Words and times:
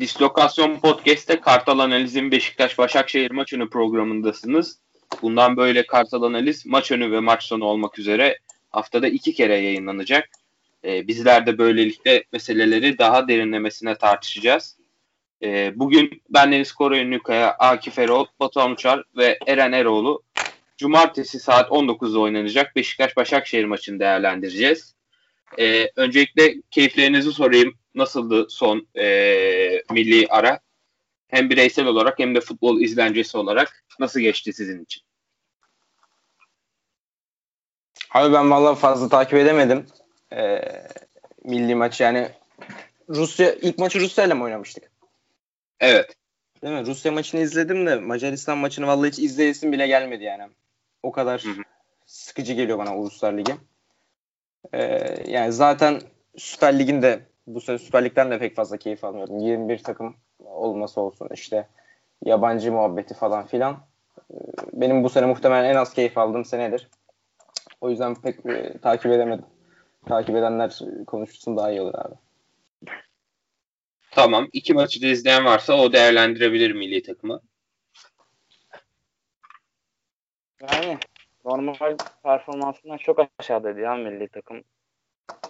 Dislokasyon 0.00 0.78
Podcast'te 0.80 1.40
Kartal 1.40 1.78
Analiz'in 1.78 2.30
Beşiktaş-Başakşehir 2.30 3.30
maçını 3.30 3.70
programındasınız. 3.70 4.78
Bundan 5.22 5.56
böyle 5.56 5.86
Kartal 5.86 6.22
Analiz 6.22 6.66
maç 6.66 6.92
önü 6.92 7.12
ve 7.12 7.20
maç 7.20 7.42
sonu 7.42 7.64
olmak 7.64 7.98
üzere 7.98 8.38
haftada 8.70 9.08
iki 9.08 9.34
kere 9.34 9.56
yayınlanacak. 9.56 10.28
Ee, 10.84 11.08
bizler 11.08 11.46
de 11.46 11.58
böylelikle 11.58 12.24
meseleleri 12.32 12.98
daha 12.98 13.28
derinlemesine 13.28 13.94
tartışacağız. 13.94 14.76
Ee, 15.42 15.72
bugün 15.74 16.22
ben 16.30 16.52
Deniz 16.52 16.72
Koray 16.72 17.10
Nükaya, 17.10 17.50
Akif 17.50 17.98
Erol, 17.98 18.26
Batuhan 18.40 18.70
Uçar 18.70 19.02
ve 19.16 19.38
Eren 19.46 19.72
Eroğlu 19.72 20.22
Cumartesi 20.76 21.40
saat 21.40 21.70
19'da 21.70 22.18
oynanacak 22.18 22.76
Beşiktaş-Başakşehir 22.76 23.64
maçını 23.64 24.00
değerlendireceğiz. 24.00 24.93
Ee, 25.58 25.90
öncelikle 25.96 26.54
keyiflerinizi 26.70 27.32
sorayım. 27.32 27.74
Nasıldı 27.94 28.46
son 28.50 28.86
e, 28.96 29.04
milli 29.90 30.26
ara? 30.28 30.60
Hem 31.28 31.50
bireysel 31.50 31.86
olarak 31.86 32.18
hem 32.18 32.34
de 32.34 32.40
futbol 32.40 32.80
izlencesi 32.80 33.38
olarak 33.38 33.84
nasıl 33.98 34.20
geçti 34.20 34.52
sizin 34.52 34.84
için? 34.84 35.02
Abi 38.10 38.34
ben 38.34 38.50
vallahi 38.50 38.78
fazla 38.78 39.08
takip 39.08 39.34
edemedim. 39.34 39.86
Ee, 40.32 40.60
milli 41.44 41.74
maç 41.74 42.00
yani 42.00 42.28
Rusya 43.08 43.52
ilk 43.54 43.78
maçı 43.78 44.00
Rusya 44.00 44.24
ile 44.24 44.34
mi 44.34 44.42
oynamıştık? 44.42 44.90
Evet. 45.80 46.16
Değil 46.62 46.74
mi? 46.74 46.86
Rusya 46.86 47.12
maçını 47.12 47.40
izledim 47.40 47.86
de 47.86 47.96
Macaristan 47.96 48.58
maçını 48.58 48.86
vallahi 48.86 49.10
hiç 49.10 49.18
izleyesim 49.18 49.72
bile 49.72 49.86
gelmedi 49.86 50.24
yani. 50.24 50.42
O 51.02 51.12
kadar 51.12 51.42
hı 51.44 51.48
hı. 51.48 51.62
sıkıcı 52.06 52.52
geliyor 52.52 52.78
bana 52.78 52.96
Uluslar 52.96 53.38
Ligi. 53.38 53.54
Ee, 54.72 55.14
yani 55.26 55.52
zaten 55.52 56.00
Süper 56.36 56.78
Lig'in 56.78 57.02
de 57.02 57.20
bu 57.46 57.60
sene 57.60 57.78
Süper 57.78 58.04
Lig'den 58.04 58.30
de 58.30 58.38
pek 58.38 58.56
fazla 58.56 58.76
keyif 58.76 59.04
almıyorum. 59.04 59.38
21 59.38 59.78
takım 59.78 60.16
olması 60.44 61.00
olsun 61.00 61.28
işte 61.34 61.68
yabancı 62.24 62.72
muhabbeti 62.72 63.14
falan 63.14 63.46
filan. 63.46 63.86
Ee, 64.30 64.34
benim 64.72 65.04
bu 65.04 65.08
sene 65.08 65.26
muhtemelen 65.26 65.70
en 65.70 65.76
az 65.76 65.94
keyif 65.94 66.18
aldığım 66.18 66.44
senedir. 66.44 66.88
O 67.80 67.90
yüzden 67.90 68.14
pek 68.14 68.46
e, 68.46 68.78
takip 68.78 69.12
edemedim. 69.12 69.46
Takip 70.06 70.36
edenler 70.36 70.78
konuşsun 71.06 71.56
daha 71.56 71.70
iyi 71.70 71.80
olur 71.80 71.94
abi. 71.94 72.14
Tamam. 74.10 74.48
İki 74.52 74.74
maçı 74.74 75.02
da 75.02 75.06
izleyen 75.06 75.44
varsa 75.44 75.74
o 75.74 75.92
değerlendirebilir 75.92 76.72
milli 76.72 77.02
takımı. 77.02 77.40
Yani 80.62 80.98
normal 81.44 81.96
performansından 82.22 82.96
çok 82.96 83.18
aşağıdaydı 83.38 83.80
ya 83.80 83.94
milli 83.94 84.28
takım. 84.28 84.64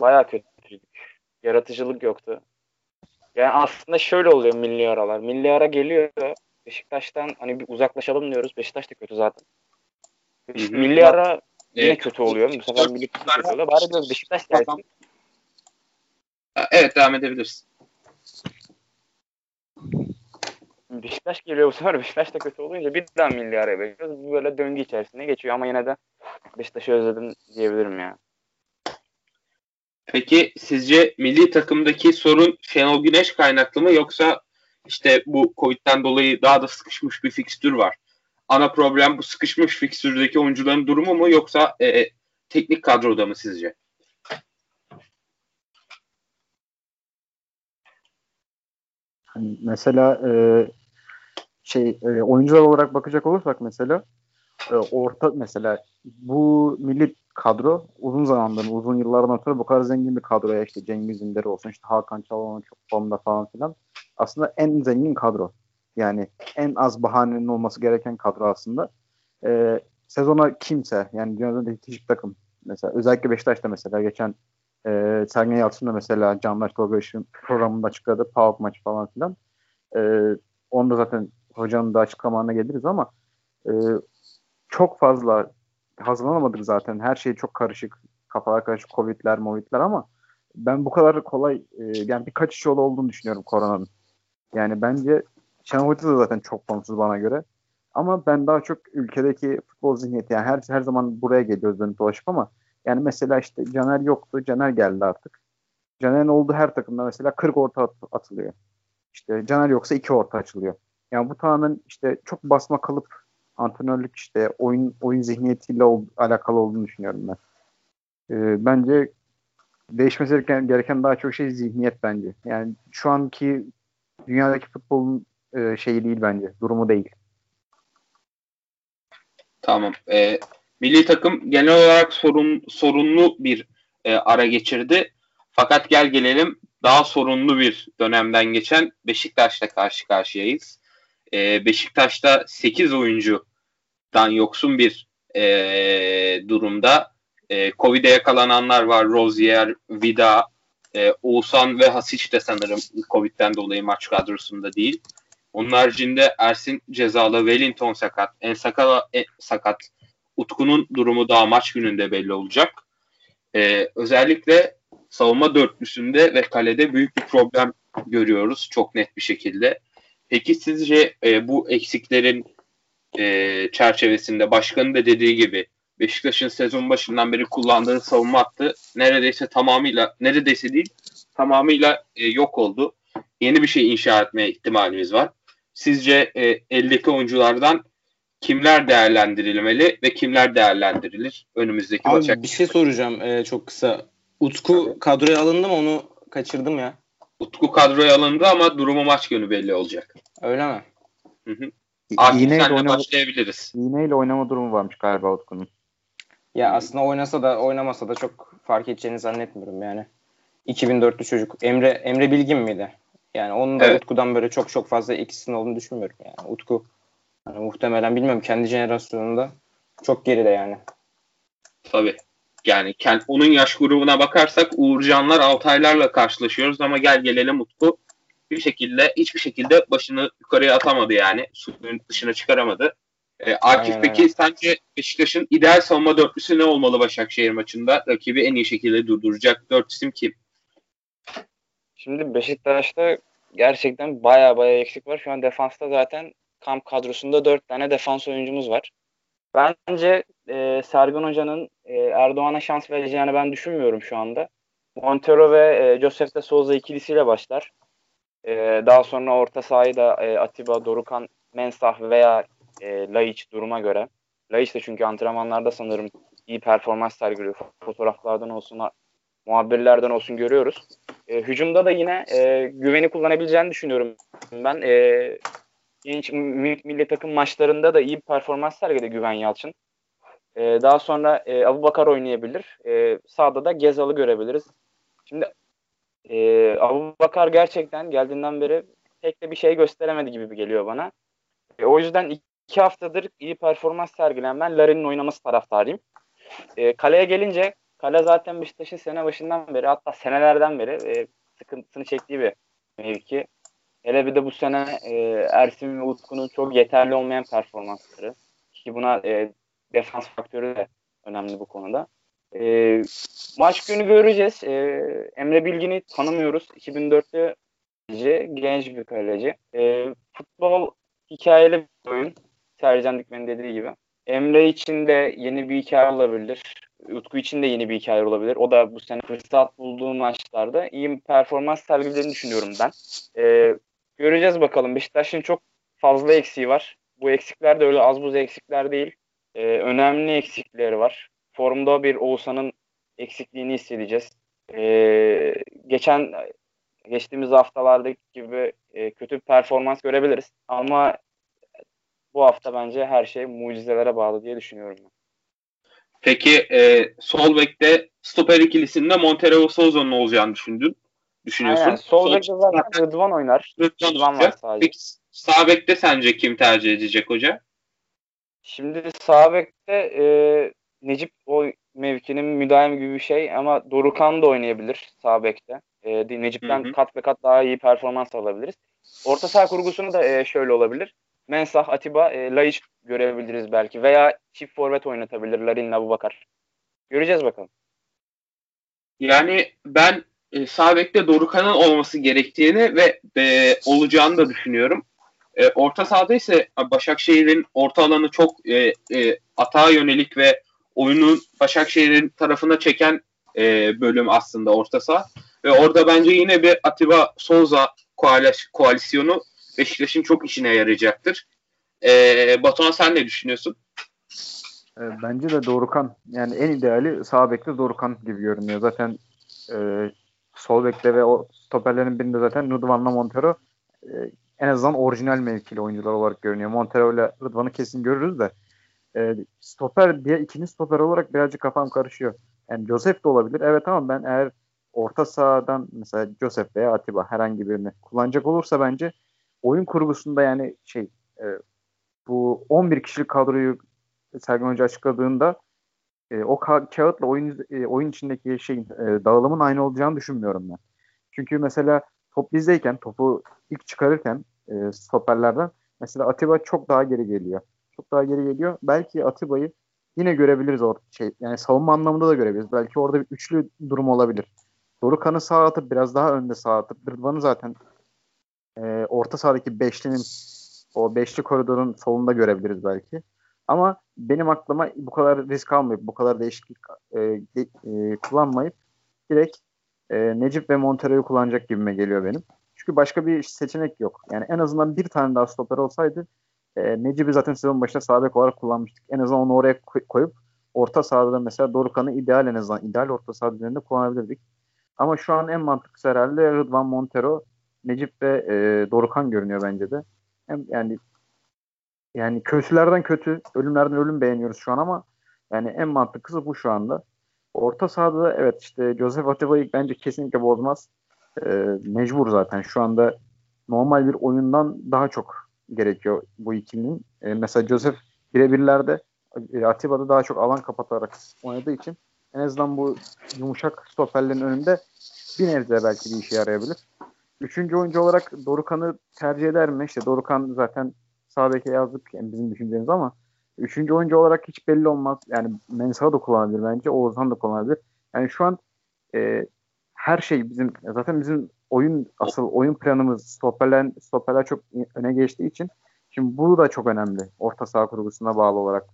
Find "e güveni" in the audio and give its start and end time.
272.34-273.08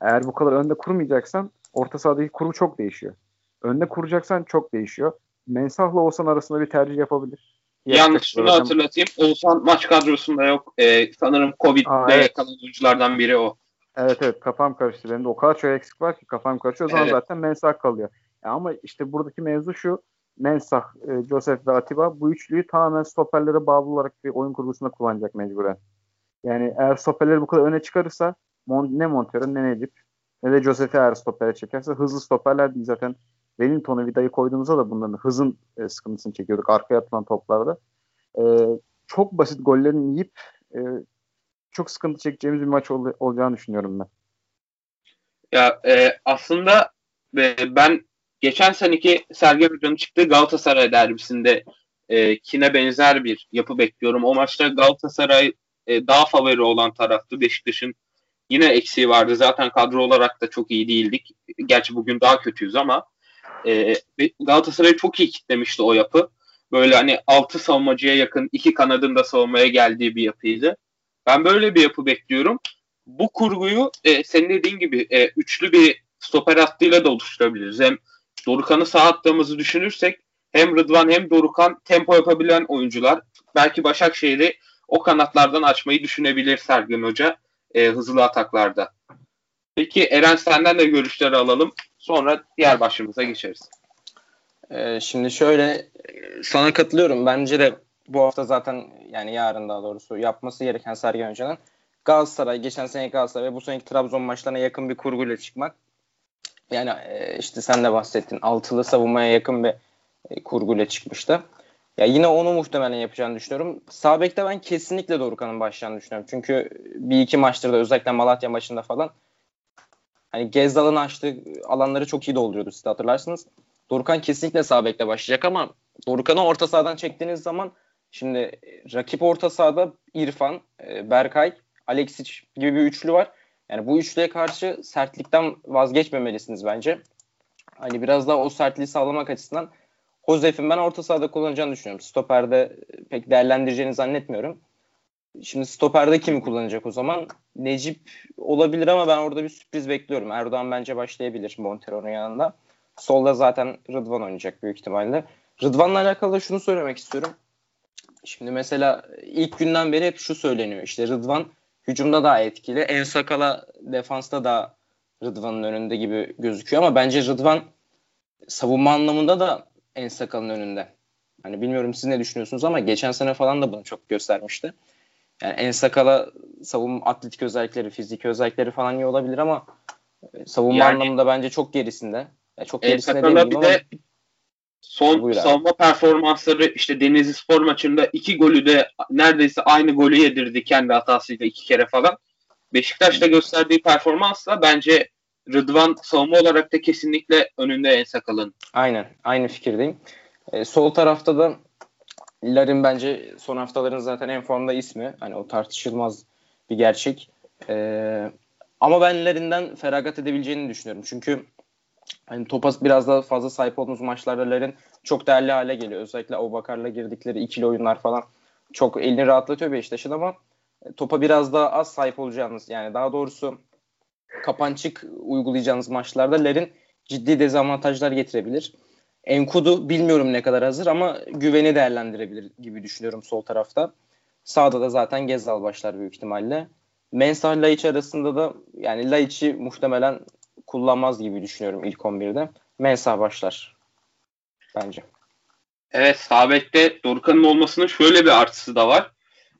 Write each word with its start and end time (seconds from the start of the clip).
Eğer 0.00 0.24
bu 0.24 0.34
kadar 0.34 0.52
önde 0.52 0.74
kurmayacaksan 0.74 1.50
orta 1.72 1.98
sahadaki 1.98 2.28
kurgu 2.28 2.52
çok 2.52 2.78
değişiyor. 2.78 3.14
Önde 3.62 3.88
kuracaksan 3.88 4.42
çok 4.42 4.72
değişiyor. 4.72 5.12
Mensah'la 5.46 6.00
Oğuzhan 6.00 6.26
arasında 6.26 6.60
bir 6.60 6.70
tercih 6.70 6.96
yapabilir. 6.96 7.63
Yalnız 7.86 8.22
şunu 8.22 8.50
hatırlatayım. 8.52 9.08
Oğuzhan 9.16 9.64
maç 9.64 9.88
kadrosunda 9.88 10.44
yok. 10.44 10.74
Ee, 10.78 11.12
sanırım 11.12 11.52
Covid'le 11.60 12.10
evet. 12.10 12.22
yakalan 12.22 12.56
oyunculardan 12.62 13.18
biri 13.18 13.36
o. 13.36 13.56
Evet 13.96 14.18
evet 14.22 14.40
kafam 14.40 14.76
karıştı. 14.76 15.10
Benim 15.10 15.24
de 15.24 15.28
o 15.28 15.36
kadar 15.36 15.58
çok 15.58 15.70
eksik 15.70 16.00
var 16.00 16.18
ki 16.18 16.26
kafam 16.26 16.58
karışıyor. 16.58 16.90
O 16.90 16.92
zaman 16.92 17.04
evet. 17.04 17.12
zaten 17.12 17.38
Mensah 17.38 17.78
kalıyor. 17.78 18.08
Yani 18.44 18.54
ama 18.54 18.72
işte 18.82 19.12
buradaki 19.12 19.42
mevzu 19.42 19.74
şu. 19.74 20.02
Mensah, 20.38 20.84
e, 21.08 21.22
Joseph 21.22 21.66
ve 21.66 21.72
Atiba 21.72 22.20
bu 22.20 22.32
üçlüyü 22.32 22.66
tamamen 22.66 23.02
stoperlere 23.02 23.66
bağlı 23.66 23.86
olarak 23.86 24.24
bir 24.24 24.30
oyun 24.30 24.52
kurgusunda 24.52 24.90
kullanacak 24.90 25.34
mecburen. 25.34 25.76
Yani 26.44 26.74
eğer 26.78 26.96
stoperleri 26.96 27.40
bu 27.40 27.46
kadar 27.46 27.62
öne 27.62 27.82
çıkarırsa 27.82 28.34
Mon 28.66 28.98
ne 28.98 29.06
Montero 29.06 29.54
ne 29.54 29.70
Necip 29.70 29.92
ne 30.42 30.52
de 30.52 30.62
Joseph'i 30.62 30.96
eğer 30.96 31.14
stopere 31.14 31.54
çekerse 31.54 31.92
hızlı 31.92 32.20
stoperler 32.20 32.74
değil 32.74 32.86
zaten 32.86 33.16
Wellington'u 33.60 34.06
Vida'yı 34.06 34.28
koyduğumuzda 34.28 34.78
da 34.78 34.90
bunların 34.90 35.18
hızın 35.18 35.58
e, 35.76 35.88
sıkıntısını 35.88 36.32
çekiyorduk 36.32 36.70
arkaya 36.70 36.98
atılan 36.98 37.24
toplarda. 37.24 37.78
E, 38.38 38.42
çok 39.06 39.32
basit 39.32 39.58
gollerini 39.62 40.12
yiyip 40.12 40.40
e, 40.74 40.78
çok 41.70 41.90
sıkıntı 41.90 42.20
çekeceğimiz 42.20 42.60
bir 42.60 42.66
maç 42.66 42.90
ol, 42.90 43.12
olacağını 43.20 43.56
düşünüyorum 43.56 44.00
ben. 44.00 44.06
Ya 45.52 45.80
e, 45.86 46.18
aslında 46.24 46.92
e, 47.36 47.56
ben 47.76 48.06
geçen 48.40 48.72
seneki 48.72 49.24
Sergen 49.32 49.68
Hoca'nın 49.68 49.96
çıktığı 49.96 50.28
Galatasaray 50.28 50.92
derbisinde 50.92 51.64
e, 52.08 52.38
kine 52.38 52.74
benzer 52.74 53.24
bir 53.24 53.48
yapı 53.52 53.78
bekliyorum. 53.78 54.24
O 54.24 54.34
maçta 54.34 54.68
Galatasaray 54.68 55.52
e, 55.86 56.06
daha 56.06 56.26
favori 56.26 56.62
olan 56.62 56.94
taraftı. 56.94 57.40
Beşiktaş'ın 57.40 57.94
yine 58.50 58.66
eksiği 58.66 59.08
vardı. 59.08 59.36
Zaten 59.36 59.70
kadro 59.70 60.02
olarak 60.02 60.40
da 60.40 60.50
çok 60.50 60.70
iyi 60.70 60.88
değildik. 60.88 61.30
Gerçi 61.66 61.94
bugün 61.94 62.20
daha 62.20 62.40
kötüyüz 62.40 62.76
ama 62.76 63.06
e, 63.66 63.94
Galatasaray'ı 64.40 64.96
çok 64.96 65.20
iyi 65.20 65.30
kitlemişti 65.30 65.82
o 65.82 65.92
yapı. 65.92 66.30
Böyle 66.72 66.96
hani 66.96 67.18
altı 67.26 67.58
savunmacıya 67.58 68.14
yakın 68.14 68.48
iki 68.52 68.74
kanadın 68.74 69.16
da 69.16 69.24
savunmaya 69.24 69.66
geldiği 69.66 70.16
bir 70.16 70.22
yapıydı. 70.22 70.76
Ben 71.26 71.44
böyle 71.44 71.74
bir 71.74 71.82
yapı 71.82 72.06
bekliyorum. 72.06 72.58
Bu 73.06 73.28
kurguyu 73.28 73.90
e, 74.04 74.24
senin 74.24 74.48
dediğin 74.48 74.78
gibi 74.78 75.06
e, 75.10 75.28
üçlü 75.28 75.72
bir 75.72 76.04
stoper 76.18 76.56
hattıyla 76.56 77.04
da 77.04 77.08
oluşturabiliriz. 77.08 77.80
Hem 77.80 77.98
Dorukan'ı 78.46 78.86
sağ 78.86 79.00
attığımızı 79.00 79.58
düşünürsek 79.58 80.20
hem 80.52 80.76
Rıdvan 80.76 81.10
hem 81.10 81.30
Dorukan 81.30 81.80
tempo 81.84 82.14
yapabilen 82.14 82.64
oyuncular. 82.68 83.20
Belki 83.54 83.84
Başakşehir'i 83.84 84.54
o 84.88 85.02
kanatlardan 85.02 85.62
açmayı 85.62 86.02
düşünebilir 86.02 86.56
Sergen 86.56 87.02
Hoca 87.02 87.36
e, 87.74 87.86
hızlı 87.86 88.24
ataklarda. 88.24 88.92
Peki 89.76 90.04
Eren 90.04 90.36
senden 90.36 90.78
de 90.78 90.84
görüşleri 90.84 91.36
alalım. 91.36 91.72
Sonra 92.04 92.44
diğer 92.58 92.80
başlığımıza 92.80 93.22
geçeriz. 93.22 93.70
Ee, 94.70 95.00
şimdi 95.00 95.30
şöyle 95.30 95.88
sana 96.42 96.72
katılıyorum. 96.72 97.26
Bence 97.26 97.58
de 97.58 97.74
bu 98.08 98.20
hafta 98.20 98.44
zaten 98.44 98.84
yani 99.10 99.34
yarın 99.34 99.68
daha 99.68 99.82
doğrusu 99.82 100.16
yapması 100.16 100.64
gereken 100.64 100.94
Sergen 100.94 101.30
Hoca'nın 101.30 101.58
Galatasaray, 102.04 102.58
geçen 102.58 102.86
sene 102.86 103.08
Galatasaray 103.08 103.50
ve 103.50 103.54
bu 103.54 103.60
seneki 103.60 103.84
Trabzon 103.84 104.22
maçlarına 104.22 104.58
yakın 104.58 104.88
bir 104.88 104.94
kurguyla 104.94 105.36
çıkmak. 105.36 105.74
Yani 106.70 106.90
e, 106.90 107.38
işte 107.38 107.60
sen 107.60 107.84
de 107.84 107.92
bahsettin. 107.92 108.38
Altılı 108.42 108.84
savunmaya 108.84 109.32
yakın 109.32 109.64
bir 109.64 109.74
e, 110.30 110.42
kurguyla 110.44 110.88
çıkmıştı. 110.88 111.42
Ya 111.98 112.06
yine 112.06 112.26
onu 112.26 112.52
muhtemelen 112.52 112.96
yapacağını 112.96 113.34
düşünüyorum. 113.34 113.80
Sağ 113.90 114.20
bekte 114.20 114.44
ben 114.44 114.60
kesinlikle 114.60 115.20
Dorukan'ın 115.20 115.60
başlayacağını 115.60 116.00
düşünüyorum. 116.00 116.26
Çünkü 116.30 116.70
bir 116.94 117.20
iki 117.20 117.36
maçtır 117.36 117.72
da 117.72 117.76
özellikle 117.76 118.10
Malatya 118.10 118.50
maçında 118.50 118.82
falan 118.82 119.10
hani 120.34 120.50
Gezdal'ın 120.50 120.96
açtığı 120.96 121.36
alanları 121.64 122.06
çok 122.06 122.28
iyi 122.28 122.34
dolduruyordu 122.34 122.70
siz 122.70 122.86
hatırlarsınız. 122.86 123.46
Dorukan 123.90 124.20
kesinlikle 124.20 124.62
sağ 124.62 124.84
bekle 124.84 125.06
başlayacak 125.06 125.44
ama 125.44 125.70
Dorukan'ı 126.06 126.44
orta 126.44 126.66
sahadan 126.66 126.96
çektiğiniz 126.96 127.42
zaman 127.42 127.72
şimdi 128.10 128.50
rakip 128.94 129.22
orta 129.22 129.50
sahada 129.50 129.92
İrfan, 130.14 130.60
e, 130.88 131.10
Berkay, 131.10 131.52
Alexic 131.86 132.32
gibi 132.56 132.74
bir 132.74 132.80
üçlü 132.80 133.12
var. 133.12 133.32
Yani 133.68 133.86
bu 133.86 133.98
üçlüye 133.98 134.28
karşı 134.28 134.80
sertlikten 134.82 135.56
vazgeçmemelisiniz 135.64 136.64
bence. 136.64 136.98
Hani 137.74 138.02
biraz 138.02 138.28
daha 138.28 138.38
o 138.38 138.50
sertliği 138.50 138.86
sağlamak 138.86 139.30
açısından 139.30 139.70
Josef'in 140.28 140.70
ben 140.70 140.78
orta 140.78 141.02
sahada 141.02 141.30
kullanacağını 141.30 141.72
düşünüyorum. 141.72 142.00
Stoper'de 142.00 142.76
pek 143.10 143.30
değerlendireceğini 143.30 143.94
zannetmiyorum. 143.94 144.60
Şimdi 145.42 145.66
stoperde 145.66 146.20
kimi 146.20 146.42
kullanacak 146.42 146.86
o 146.86 146.90
zaman? 146.90 147.28
Necip 147.56 148.00
olabilir 148.36 148.88
ama 148.88 149.08
ben 149.08 149.18
orada 149.18 149.44
bir 149.44 149.48
sürpriz 149.48 149.88
bekliyorum. 149.88 150.30
Erdoğan 150.30 150.70
bence 150.70 150.96
başlayabilir 150.96 151.54
Montero'nun 151.58 152.08
yanında. 152.08 152.54
Solda 152.96 153.34
zaten 153.34 153.78
Rıdvan 153.90 154.22
oynayacak 154.22 154.62
büyük 154.62 154.78
ihtimalle. 154.78 155.24
Rıdvan'la 155.62 155.98
alakalı 155.98 156.32
da 156.32 156.40
şunu 156.40 156.60
söylemek 156.60 156.98
istiyorum. 156.98 157.30
Şimdi 158.24 158.50
mesela 158.50 159.02
ilk 159.22 159.58
günden 159.58 159.92
beri 159.92 160.06
hep 160.06 160.18
şu 160.18 160.34
söyleniyor. 160.34 160.82
İşte 160.82 161.08
Rıdvan 161.08 161.46
hücumda 161.88 162.24
daha 162.24 162.40
etkili. 162.40 162.80
En 162.80 163.04
sakala 163.04 163.66
defansta 163.80 164.44
da 164.44 164.74
Rıdvan'ın 165.22 165.62
önünde 165.62 165.96
gibi 165.96 166.34
gözüküyor 166.38 166.82
ama 166.82 166.94
bence 166.94 167.22
Rıdvan 167.22 167.60
savunma 168.48 168.92
anlamında 168.92 169.40
da 169.40 169.66
en 169.96 170.08
sakalın 170.08 170.48
önünde. 170.48 170.88
Hani 171.42 171.60
bilmiyorum 171.60 171.94
siz 171.94 172.04
ne 172.04 172.18
düşünüyorsunuz 172.18 172.64
ama 172.64 172.80
geçen 172.80 173.12
sene 173.12 173.34
falan 173.34 173.62
da 173.62 173.72
bunu 173.72 173.84
çok 173.84 174.08
göstermişti. 174.08 174.74
Yani 175.42 175.52
en 175.52 175.70
sakala 175.70 176.30
savunma 176.62 177.06
atletik 177.06 177.42
özellikleri, 177.42 177.90
fizik 177.90 178.24
özellikleri 178.24 178.70
falan 178.70 178.94
iyi 178.94 179.06
olabilir 179.06 179.38
ama 179.38 179.66
e, 180.34 180.46
savunma 180.46 180.84
yani, 180.84 180.94
anlamında 180.94 181.26
bence 181.26 181.50
çok 181.50 181.72
gerisinde. 181.72 182.26
Yani 182.58 182.68
çok 182.68 182.82
gerisinde 182.82 183.22
değil 183.22 183.50
bir 183.50 183.62
de 183.62 183.82
son 184.80 185.32
savunma 185.32 185.72
performansları 185.72 186.64
işte 186.64 187.00
Denizli 187.00 187.34
Spor 187.34 187.60
maçında 187.60 188.06
iki 188.12 188.36
golü 188.36 188.66
de 188.66 188.88
neredeyse 189.10 189.62
aynı 189.62 189.92
golü 189.92 190.16
yedirdi 190.16 190.64
kendi 190.64 190.92
hatasıyla 190.92 191.46
iki 191.46 191.64
kere 191.64 191.86
falan. 191.86 192.16
Beşiktaş'ta 192.72 193.26
gösterdiği 193.26 193.82
performansla 193.82 194.62
bence 194.62 195.08
Rıdvan 195.52 195.96
savunma 196.02 196.38
olarak 196.38 196.72
da 196.72 196.80
kesinlikle 196.80 197.50
önünde 197.58 197.88
en 197.88 198.04
sakalın. 198.04 198.54
Aynen. 198.72 199.06
Aynı 199.24 199.48
fikirdeyim. 199.48 199.96
E, 200.52 200.64
sol 200.64 200.90
tarafta 200.90 201.38
da 201.38 201.56
Larin 202.44 202.82
bence 202.84 203.34
son 203.38 203.56
haftaların 203.56 203.98
zaten 203.98 204.28
en 204.28 204.42
formda 204.42 204.72
ismi. 204.72 205.14
Hani 205.20 205.34
o 205.34 205.48
tartışılmaz 205.48 206.24
bir 206.70 206.76
gerçek. 206.76 207.30
Ee, 207.68 208.30
ama 208.80 209.00
ben 209.00 209.24
Larin'den 209.24 209.74
feragat 209.74 210.18
edebileceğini 210.18 210.68
düşünüyorum. 210.68 211.02
Çünkü 211.06 211.44
hani 212.26 212.44
topa 212.44 212.70
biraz 212.82 213.08
daha 213.08 213.22
fazla 213.22 213.50
sahip 213.50 213.78
olduğumuz 213.78 214.00
maçlarda 214.00 214.50
Larin 214.50 214.74
çok 215.02 215.26
değerli 215.26 215.52
hale 215.52 215.74
geliyor. 215.74 216.00
Özellikle 216.00 216.36
Obakar'la 216.36 216.88
girdikleri 216.88 217.40
ikili 217.42 217.66
oyunlar 217.66 218.00
falan 218.00 218.24
çok 218.72 219.02
elini 219.02 219.26
rahatlatıyor 219.26 219.72
Beşiktaş'ın 219.72 220.10
ama 220.10 220.34
topa 220.96 221.20
biraz 221.20 221.52
daha 221.52 221.70
az 221.70 221.92
sahip 221.92 222.18
olacağınız 222.18 222.68
yani 222.68 222.94
daha 222.94 223.12
doğrusu 223.12 223.58
kapançık 224.42 225.04
uygulayacağınız 225.18 225.88
maçlarda 225.88 226.44
Larin 226.44 226.72
ciddi 227.04 227.38
dezavantajlar 227.38 228.12
getirebilir. 228.12 228.74
Enkudu 229.26 229.88
bilmiyorum 229.88 230.32
ne 230.32 230.42
kadar 230.42 230.64
hazır 230.64 230.86
ama 230.86 231.18
güveni 231.28 231.74
değerlendirebilir 231.74 232.50
gibi 232.58 232.82
düşünüyorum 232.82 233.22
sol 233.22 233.42
tarafta. 233.42 233.92
Sağda 234.44 234.80
da 234.80 234.90
zaten 234.90 235.26
Gezal 235.26 235.62
başlar 235.62 235.98
büyük 235.98 236.14
ihtimalle. 236.14 236.68
Mensah 237.12 237.56
Laiç 237.56 237.84
arasında 237.84 238.36
da 238.36 238.54
yani 238.78 239.10
Laiç'i 239.10 239.54
muhtemelen 239.54 240.20
kullanmaz 240.66 241.22
gibi 241.22 241.42
düşünüyorum 241.42 241.84
ilk 241.84 241.98
11'de. 241.98 242.50
Mensah 242.78 243.18
başlar 243.18 243.76
bence. 244.76 245.02
Evet 245.92 246.16
Sabek'te 246.16 247.02
Dorukhan'ın 247.04 247.44
olmasının 247.44 247.86
şöyle 247.86 248.24
bir 248.24 248.40
artısı 248.40 248.74
da 248.74 248.88
var. 248.88 249.10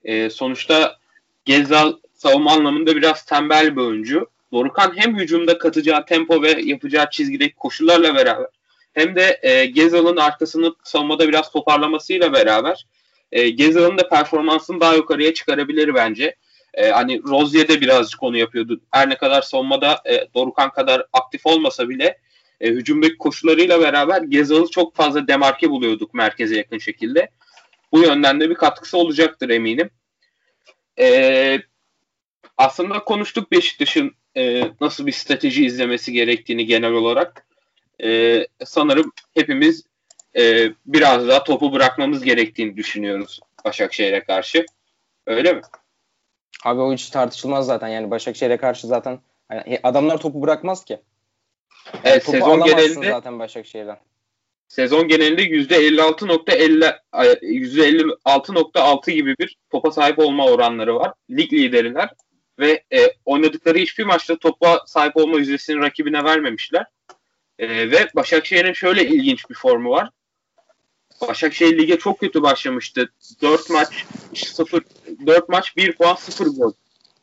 Ee, 0.05 0.31
sonuçta 0.31 0.97
Gezal 1.45 1.93
savunma 2.15 2.53
anlamında 2.53 2.97
biraz 2.97 3.25
tembel 3.25 3.77
bir 3.77 3.81
oyuncu. 3.81 4.27
Dorukhan 4.53 4.93
hem 4.97 5.19
hücumda 5.19 5.59
katacağı 5.59 6.07
tempo 6.07 6.43
ve 6.43 6.51
yapacağı 6.51 7.11
çizgideki 7.11 7.55
koşullarla 7.55 8.15
beraber 8.15 8.47
hem 8.95 9.17
de 9.17 9.41
e, 9.43 9.67
Gezal'ın 9.67 10.17
arkasını 10.17 10.75
savunmada 10.85 11.29
biraz 11.29 11.53
toparlamasıyla 11.53 12.33
beraber 12.33 12.87
e, 13.33 13.51
Gezal'ın 13.51 13.99
da 13.99 14.09
performansını 14.09 14.81
daha 14.81 14.95
yukarıya 14.95 15.35
çıkarabilir 15.35 15.95
bence. 15.95 16.37
E, 16.75 16.91
hani 16.91 17.23
Rozier 17.23 17.69
de 17.69 17.81
birazcık 17.81 18.23
onu 18.23 18.37
yapıyordu. 18.37 18.81
Her 18.91 19.11
ne 19.11 19.17
kadar 19.17 19.43
savunmada 19.43 20.03
e, 20.07 20.29
Dorukan 20.35 20.71
kadar 20.71 21.07
aktif 21.13 21.47
olmasa 21.47 21.89
bile 21.89 22.19
e, 22.61 22.69
hücumdaki 22.69 23.19
koşularıyla 23.19 23.81
beraber 23.81 24.23
Gezal'ı 24.23 24.71
çok 24.71 24.97
fazla 24.97 25.29
demarke 25.29 25.71
buluyorduk 25.71 26.15
merkeze 26.15 26.57
yakın 26.57 26.79
şekilde. 26.79 27.31
Bu 27.93 28.03
yönden 28.03 28.41
de 28.41 28.51
bir 28.51 28.55
katkısı 28.55 28.99
olacaktır 28.99 29.49
eminim. 29.49 29.91
E, 30.99 31.59
aslında 32.57 33.05
konuştuk 33.05 33.53
Beşiktaş'ın 33.53 34.15
e, 34.37 34.65
nasıl 34.81 35.07
bir 35.07 35.13
strateji 35.13 35.67
izlemesi 35.67 36.13
gerektiğini 36.13 36.67
genel 36.67 36.93
olarak. 36.93 37.47
E, 38.03 38.47
sanırım 38.65 39.13
hepimiz 39.35 39.85
e, 40.37 40.73
biraz 40.87 41.29
daha 41.29 41.45
topu 41.45 41.73
bırakmamız 41.73 42.23
gerektiğini 42.23 42.77
düşünüyoruz 42.77 43.41
Başakşehir'e 43.65 44.25
karşı. 44.25 44.67
Öyle 45.27 45.53
mi? 45.53 45.61
Abi 46.65 46.81
o 46.81 46.93
hiç 46.93 47.11
tartışılmaz 47.11 47.67
zaten. 47.67 47.89
Yani 47.89 48.11
Başakşehir'e 48.11 48.57
karşı 48.57 48.87
zaten 48.87 49.21
hani 49.49 49.81
adamlar 49.83 50.19
topu 50.19 50.43
bırakmaz 50.43 50.85
ki. 50.85 51.01
Yani 51.93 52.03
evet, 52.05 52.25
topu 52.25 52.39
sezon 52.39 52.65
genelinde 52.65 53.11
zaten 53.11 53.39
Başakşehir'den. 53.39 53.99
Sezon 54.69 55.09
genelinde 55.09 55.43
%56.50 55.43 56.99
%56.6 57.13 59.11
gibi 59.11 59.35
bir 59.39 59.57
topa 59.71 59.91
sahip 59.91 60.19
olma 60.19 60.47
oranları 60.47 60.95
var. 60.95 61.13
Lig 61.31 61.53
lideriler 61.53 62.11
ve 62.59 62.85
e, 62.93 62.99
oynadıkları 63.25 63.79
hiçbir 63.79 64.05
maçta 64.05 64.39
topa 64.39 64.81
sahip 64.87 65.17
olma 65.17 65.39
yüzdesini 65.39 65.81
rakibine 65.81 66.25
vermemişler. 66.25 66.87
E, 67.59 67.91
ve 67.91 68.09
Başakşehir'in 68.15 68.73
şöyle 68.73 69.07
ilginç 69.07 69.51
bir 69.51 69.55
formu 69.55 69.91
var. 69.91 70.11
Başakşehir 71.29 71.79
lige 71.79 71.99
çok 71.99 72.21
kötü 72.21 72.43
başlamıştı. 72.43 73.13
4 73.43 73.71
maç 73.71 74.05
0 74.35 74.83
4 75.27 75.49
maç 75.49 75.77
1 75.77 75.93
puan 75.93 76.15
0 76.15 76.47
gol 76.47 76.73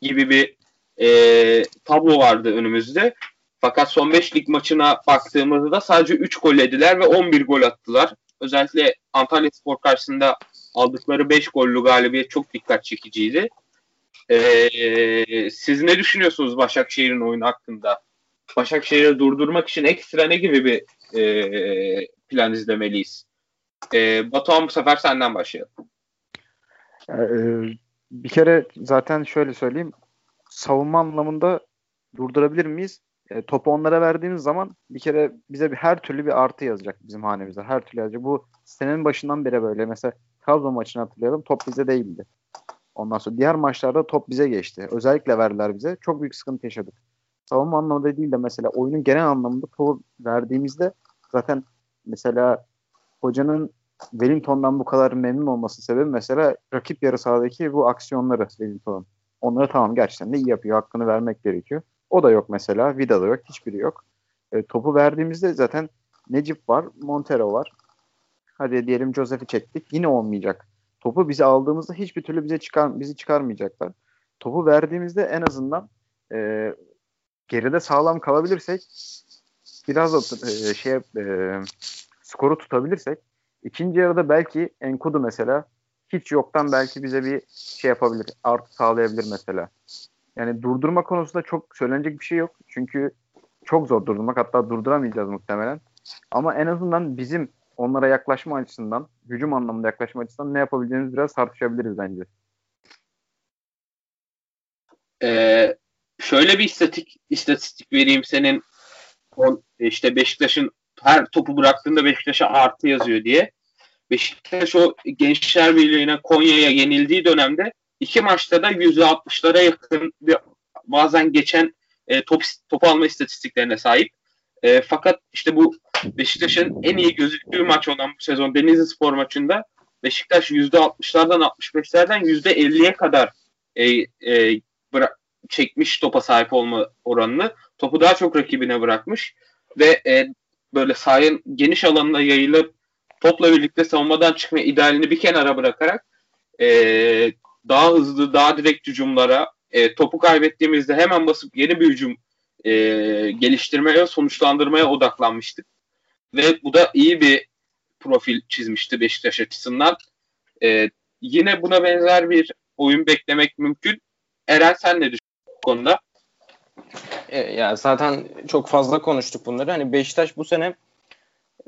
gibi 0.02 0.30
bir 0.30 0.56
e, 1.02 1.64
tablo 1.86 2.18
vardı 2.18 2.56
önümüzde. 2.56 3.16
Fakat 3.62 3.92
son 3.92 4.14
5 4.14 4.36
lig 4.36 4.48
maçına 4.48 5.02
baktığımızda 5.08 5.82
sadece 5.82 6.14
3 6.14 6.38
gol 6.38 6.56
yediler 6.56 7.00
ve 7.00 7.06
11 7.06 7.46
gol 7.46 7.62
attılar. 7.62 8.14
Özellikle 8.42 8.96
Antalya 9.14 9.50
Spor 9.54 9.78
karşısında 9.78 10.38
aldıkları 10.74 11.30
5 11.30 11.48
gollü 11.48 11.84
galibiyet 11.84 12.30
çok 12.30 12.54
dikkat 12.54 12.84
çekiciydi. 12.84 13.50
Ee, 14.30 15.50
siz 15.50 15.82
ne 15.82 15.98
düşünüyorsunuz 15.98 16.58
Başakşehir'in 16.58 17.22
oyunu 17.22 17.46
hakkında? 17.46 18.02
Başakşehir'i 18.58 19.20
durdurmak 19.20 19.70
için 19.70 19.84
ekstra 19.84 20.28
ne 20.28 20.38
gibi 20.38 20.66
bir 20.66 20.84
e, 21.20 22.08
plan 22.30 22.54
izlemeliyiz? 22.54 23.26
E, 23.94 24.32
Batuhan 24.32 24.68
bu 24.68 24.72
sefer 24.72 24.96
senden 24.96 25.36
başlayalım. 25.36 25.72
Ee, 27.10 27.78
bir 28.12 28.30
kere 28.30 28.66
zaten 28.78 29.24
şöyle 29.24 29.54
söyleyeyim. 29.54 29.92
Savunma 30.50 31.00
anlamında 31.00 31.60
durdurabilir 32.16 32.66
miyiz? 32.66 33.02
E, 33.30 33.42
topu 33.42 33.72
onlara 33.72 34.02
verdiğimiz 34.02 34.42
zaman 34.42 34.76
bir 34.90 35.00
kere 35.00 35.32
bize 35.50 35.72
bir 35.72 35.78
her 35.78 36.02
türlü 36.02 36.26
bir 36.26 36.42
artı 36.44 36.66
yazacak 36.66 36.98
bizim 37.02 37.24
hanemize. 37.24 37.62
Her 37.62 37.82
türlü 37.82 38.02
yazacak. 38.02 38.24
Bu 38.24 38.46
senenin 38.66 39.06
başından 39.06 39.46
beri 39.46 39.64
böyle. 39.64 39.86
Mesela 39.86 40.14
Trabzon 40.46 40.74
maçını 40.74 41.04
hatırlayalım. 41.04 41.42
Top 41.42 41.62
bize 41.68 41.88
değildi. 41.88 42.26
Ondan 42.96 43.18
sonra 43.18 43.38
diğer 43.38 43.56
maçlarda 43.56 44.08
top 44.08 44.30
bize 44.30 44.48
geçti. 44.48 44.88
Özellikle 44.92 45.38
verdiler 45.38 45.76
bize. 45.76 45.98
Çok 46.02 46.22
büyük 46.22 46.36
sıkıntı 46.36 46.66
yaşadık. 46.66 46.94
Savunma 47.46 47.78
anlamında 47.78 48.18
değil 48.18 48.32
de 48.32 48.38
mesela 48.38 48.70
oyunun 48.70 49.04
genel 49.04 49.28
anlamında 49.28 49.68
topu 49.68 50.02
verdiğimizde 50.20 50.92
zaten 51.32 51.64
mesela 52.06 52.66
hocanın 53.22 53.70
Wellington'dan 54.12 54.80
bu 54.80 54.86
kadar 54.86 55.12
memnun 55.12 55.48
olması 55.48 55.82
sebebi 55.82 56.06
mesela 56.06 56.56
rakip 56.74 57.04
yarı 57.04 57.18
sahadaki 57.18 57.74
bu 57.74 57.88
aksiyonları 57.88 58.48
Wellington'un. 58.48 59.06
Onları 59.42 59.72
tamam 59.72 59.96
gerçekten 59.96 60.34
de 60.34 60.38
iyi 60.38 60.50
yapıyor. 60.50 60.76
Hakkını 60.76 61.08
vermek 61.08 61.44
gerekiyor. 61.44 61.82
O 62.10 62.24
da 62.24 62.32
yok 62.32 62.50
mesela. 62.50 62.98
Vida 62.98 63.22
da 63.22 63.26
yok. 63.26 63.40
Hiçbiri 63.50 63.78
yok. 63.78 64.06
E, 64.52 64.64
topu 64.64 64.96
verdiğimizde 64.96 65.54
zaten 65.54 65.90
Necip 66.30 66.70
var. 66.70 66.86
Montero 67.02 67.54
var. 67.54 67.72
Hadi 68.54 68.88
diyelim 68.88 69.16
Joseph'i 69.16 69.46
çektik. 69.48 69.94
Yine 69.94 70.08
olmayacak. 70.08 70.68
Topu 71.00 71.30
bize 71.30 71.46
aldığımızda 71.46 71.94
hiçbir 71.94 72.24
türlü 72.24 72.44
bize 72.44 72.58
çıkar, 72.58 73.00
bizi 73.00 73.16
çıkarmayacaklar. 73.16 73.92
Topu 74.40 74.66
verdiğimizde 74.66 75.24
en 75.24 75.42
azından 75.42 75.90
e, 76.32 76.70
geride 77.52 77.80
sağlam 77.80 78.20
kalabilirsek 78.20 78.82
biraz 79.88 80.14
da 80.14 80.48
e, 80.48 80.74
şey 80.74 80.94
e, 80.94 81.62
skoru 82.22 82.58
tutabilirsek 82.58 83.20
ikinci 83.64 84.00
yarıda 84.00 84.30
belki 84.30 84.70
Enkudu 84.82 85.20
mesela 85.20 85.66
hiç 86.10 86.32
yoktan 86.32 86.72
belki 86.72 87.04
bize 87.04 87.26
bir 87.26 87.42
şey 87.50 87.90
yapabilir. 87.90 88.26
Artı 88.44 88.74
sağlayabilir 88.74 89.26
mesela. 89.32 89.70
Yani 90.36 90.62
durdurma 90.62 91.04
konusunda 91.04 91.42
çok 91.42 91.78
söylenecek 91.78 92.20
bir 92.20 92.26
şey 92.26 92.38
yok. 92.38 92.56
Çünkü 92.68 93.12
çok 93.66 93.88
zor 93.88 94.06
durdurmak. 94.06 94.38
Hatta 94.38 94.70
durduramayacağız 94.70 95.30
muhtemelen. 95.30 95.82
Ama 96.32 96.56
en 96.56 96.68
azından 96.68 97.18
bizim 97.18 97.52
onlara 97.78 98.08
yaklaşma 98.08 98.58
açısından, 98.58 99.08
hücum 99.30 99.54
anlamında 99.54 99.88
yaklaşma 99.88 100.22
açısından 100.22 100.54
ne 100.54 100.60
yapabileceğimizi 100.60 101.14
biraz 101.14 101.34
tartışabiliriz 101.34 101.98
bence. 101.98 102.24
Ee, 105.24 105.78
şöyle 106.22 106.60
bir 106.60 106.64
istatistik, 106.64 107.18
istatistik 107.30 107.94
vereyim 107.94 108.24
senin 108.24 108.64
on, 109.36 109.64
işte 109.80 110.16
Beşiktaş'ın 110.16 110.72
her 111.02 111.26
topu 111.26 111.58
bıraktığında 111.58 112.06
Beşiktaş'a 112.06 112.48
artı 112.48 112.88
yazıyor 112.88 113.24
diye. 113.24 113.52
Beşiktaş 114.12 114.76
o 114.76 114.96
Gençler 115.06 115.76
Birliği'ne 115.76 116.22
Konya'ya 116.24 116.70
yenildiği 116.70 117.26
dönemde 117.26 117.74
iki 118.00 118.22
maçta 118.22 118.64
da 118.64 118.72
%60'lara 118.72 119.64
yakın 119.64 120.14
bir, 120.22 120.38
bazen 120.88 121.32
geçen 121.32 121.76
e, 122.08 122.24
top, 122.26 122.44
topu 122.70 122.88
alma 122.88 123.06
istatistiklerine 123.06 123.78
sahip. 123.78 124.10
E, 124.64 124.82
fakat 124.82 125.20
işte 125.34 125.56
bu 125.56 125.76
Beşiktaş'ın 126.04 126.84
en 126.84 126.98
iyi 126.98 127.16
gözüktüğü 127.16 127.64
maç 127.64 127.88
olan 127.88 128.10
bu 128.10 128.24
sezon 128.24 128.56
Denizli 128.56 128.86
Spor 128.86 129.14
maçında 129.14 129.64
Beşiktaş 130.04 130.52
%60'lardan 130.52 131.44
65'lerden 131.44 132.22
%50'ye 132.22 132.94
kadar 132.94 133.30
e, 133.76 133.86
e, 134.02 134.62
bıra- 134.94 135.16
çekmiş 135.50 136.00
topa 136.00 136.22
sahip 136.22 136.54
olma 136.54 136.90
oranını. 137.06 137.56
Topu 137.78 138.02
daha 138.02 138.16
çok 138.16 138.36
rakibine 138.36 138.82
bırakmış 138.82 139.36
ve 139.80 140.02
e, 140.06 140.28
böyle 140.74 140.94
sahayın 140.94 141.44
geniş 141.56 141.84
alanına 141.84 142.22
yayılıp 142.22 142.76
topla 143.22 143.52
birlikte 143.52 143.84
savunmadan 143.84 144.34
çıkma 144.34 144.60
idealini 144.60 145.12
bir 145.12 145.20
kenara 145.20 145.58
bırakarak 145.58 146.06
e, 146.62 146.68
daha 147.68 147.92
hızlı, 147.92 148.34
daha 148.34 148.58
direkt 148.58 148.88
hücumlara 148.88 149.52
e, 149.72 149.96
topu 149.96 150.18
kaybettiğimizde 150.18 150.96
hemen 150.96 151.28
basıp 151.28 151.58
yeni 151.58 151.80
bir 151.80 151.90
hücum 151.90 152.18
e, 152.64 152.72
geliştirmeye, 153.32 154.08
sonuçlandırmaya 154.08 154.90
odaklanmıştık. 154.90 155.66
Ve 156.34 156.64
bu 156.64 156.74
da 156.74 156.92
iyi 156.94 157.22
bir 157.22 157.48
profil 158.00 158.42
çizmişti 158.50 159.00
Beşiktaş 159.00 159.40
açısından. 159.40 159.98
E, 160.64 160.90
yine 161.22 161.62
buna 161.62 161.84
benzer 161.84 162.30
bir 162.30 162.52
oyun 162.78 163.08
beklemek 163.08 163.58
mümkün. 163.60 164.02
Eren 164.48 164.74
sen 164.74 165.02
ne 165.02 165.12
konuda? 165.62 166.00
E, 167.30 167.40
ya 167.40 167.76
zaten 167.76 168.28
çok 168.48 168.68
fazla 168.68 169.02
konuştuk 169.02 169.46
bunları. 169.46 169.72
Hani 169.72 169.94
Beşiktaş 169.94 170.38
bu 170.38 170.46
sene 170.46 170.74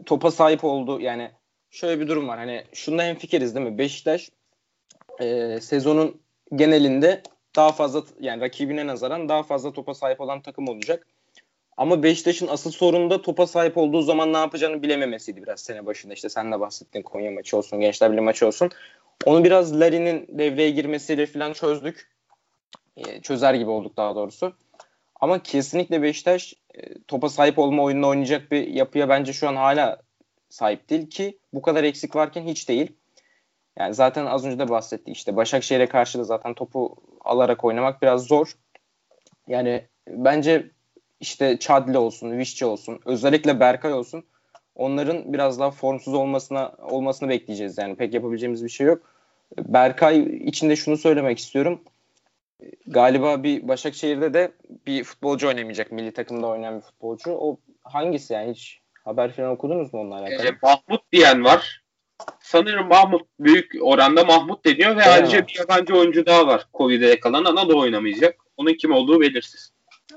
topa 0.06 0.32
sahip 0.32 0.64
oldu. 0.64 1.00
Yani 1.00 1.32
şöyle 1.72 2.00
bir 2.02 2.08
durum 2.08 2.28
var. 2.28 2.38
Hani 2.38 2.64
şunda 2.74 3.04
hem 3.04 3.16
fikiriz 3.16 3.56
değil 3.56 3.66
mi? 3.66 3.78
Beşiktaş 3.78 4.30
e, 5.20 5.60
sezonun 5.62 6.22
genelinde 6.56 7.22
daha 7.56 7.72
fazla 7.72 8.04
yani 8.20 8.42
rakibine 8.42 8.88
nazaran 8.88 9.30
daha 9.30 9.44
fazla 9.44 9.74
topa 9.74 9.94
sahip 9.94 10.22
olan 10.22 10.42
takım 10.42 10.68
olacak. 10.68 11.08
Ama 11.78 12.04
Beşiktaş'ın 12.04 12.48
asıl 12.48 12.72
sorunu 12.72 13.10
da 13.10 13.22
topa 13.22 13.48
sahip 13.48 13.78
olduğu 13.78 14.02
zaman 14.02 14.34
ne 14.34 14.38
yapacağını 14.38 14.84
bilememesiydi 14.84 15.44
biraz 15.44 15.60
sene 15.60 15.86
başında. 15.86 16.14
İşte 16.14 16.30
sen 16.30 16.52
de 16.52 16.60
bahsettin 16.60 17.02
Konya 17.02 17.32
maçı 17.32 17.58
olsun, 17.58 17.80
Gençler 17.80 18.12
Birliği 18.12 18.22
maçı 18.22 18.48
olsun. 18.48 18.70
Onu 19.26 19.44
biraz 19.44 19.80
Larin'in 19.80 20.28
devreye 20.30 20.70
girmesiyle 20.70 21.26
falan 21.26 21.54
çözdük. 21.54 22.10
E, 22.98 23.22
çözer 23.22 23.54
gibi 23.54 23.70
olduk 23.70 23.98
daha 23.98 24.16
doğrusu. 24.16 24.54
Ama 25.16 25.44
kesinlikle 25.44 26.02
Beşiktaş 26.02 26.54
e, 26.76 27.04
topa 27.08 27.30
sahip 27.30 27.60
olma 27.60 27.84
oyununu 27.84 28.08
oynayacak 28.08 28.52
bir 28.52 28.68
yapıya 28.68 29.10
bence 29.10 29.34
şu 29.34 29.50
an 29.50 29.56
hala 29.56 30.02
sahip 30.50 30.90
değil 30.90 31.10
ki 31.10 31.40
bu 31.54 31.62
kadar 31.62 31.84
eksik 31.84 32.16
varken 32.16 32.44
hiç 32.44 32.70
değil. 32.70 32.92
Yani 33.80 33.94
zaten 33.94 34.26
az 34.26 34.46
önce 34.46 34.60
de 34.60 34.70
bahsettik 34.70 35.16
işte 35.16 35.36
Başakşehir'e 35.36 35.90
karşı 35.90 36.20
da 36.20 36.24
zaten 36.24 36.54
topu 36.54 36.96
alarak 37.22 37.64
oynamak 37.64 38.02
biraz 38.02 38.24
zor. 38.24 38.54
Yani 39.48 39.88
bence 40.08 40.72
işte 41.20 41.60
Çadli 41.60 41.98
olsun, 41.98 42.38
Vişçi 42.38 42.66
olsun, 42.66 43.00
özellikle 43.06 43.60
Berkay 43.60 43.94
olsun 43.94 44.24
onların 44.76 45.34
biraz 45.34 45.60
daha 45.60 45.72
formsuz 45.72 46.14
olmasına 46.14 46.72
olmasını 46.90 47.30
bekleyeceğiz. 47.30 47.78
Yani 47.78 47.96
pek 47.96 48.14
yapabileceğimiz 48.14 48.64
bir 48.64 48.70
şey 48.70 48.88
yok. 48.88 49.14
Berkay 49.58 50.20
içinde 50.48 50.76
şunu 50.76 50.98
söylemek 50.98 51.40
istiyorum. 51.40 51.82
Galiba 52.88 53.44
bir 53.44 53.68
Başakşehir'de 53.68 54.34
de 54.34 54.52
bir 54.88 55.04
futbolcu 55.04 55.48
oynamayacak. 55.48 55.92
Milli 55.92 56.12
takımda 56.12 56.48
oynayan 56.48 56.76
bir 56.76 56.82
futbolcu. 56.82 57.32
O 57.32 57.58
hangisi 57.84 58.34
yani 58.34 58.52
hiç 58.52 58.80
haber 59.06 59.32
falan 59.32 59.50
okudunuz 59.50 59.94
mu 59.94 60.02
onunla 60.02 60.16
alakalı? 60.16 60.48
E, 60.48 60.52
Mahmut 60.64 61.12
diyen 61.12 61.44
var. 61.44 61.84
sanırım 62.40 62.88
Mahmut 62.88 63.22
büyük 63.40 63.72
oranda 63.82 64.24
Mahmut 64.24 64.66
deniyor 64.66 64.92
ve 64.96 65.00
Değil 65.00 65.14
ayrıca 65.14 65.40
mi? 65.40 65.48
bir 65.48 65.60
yabancı 65.60 65.98
oyuncu 65.98 66.26
daha 66.26 66.48
var 66.48 66.68
Covid'e 66.74 67.08
yakalanan 67.08 67.46
ama 67.46 67.70
da 67.70 67.76
oynamayacak. 67.76 68.36
Onun 68.58 68.74
kim 68.74 68.92
olduğu 68.92 69.22
belirsiz. 69.22 69.74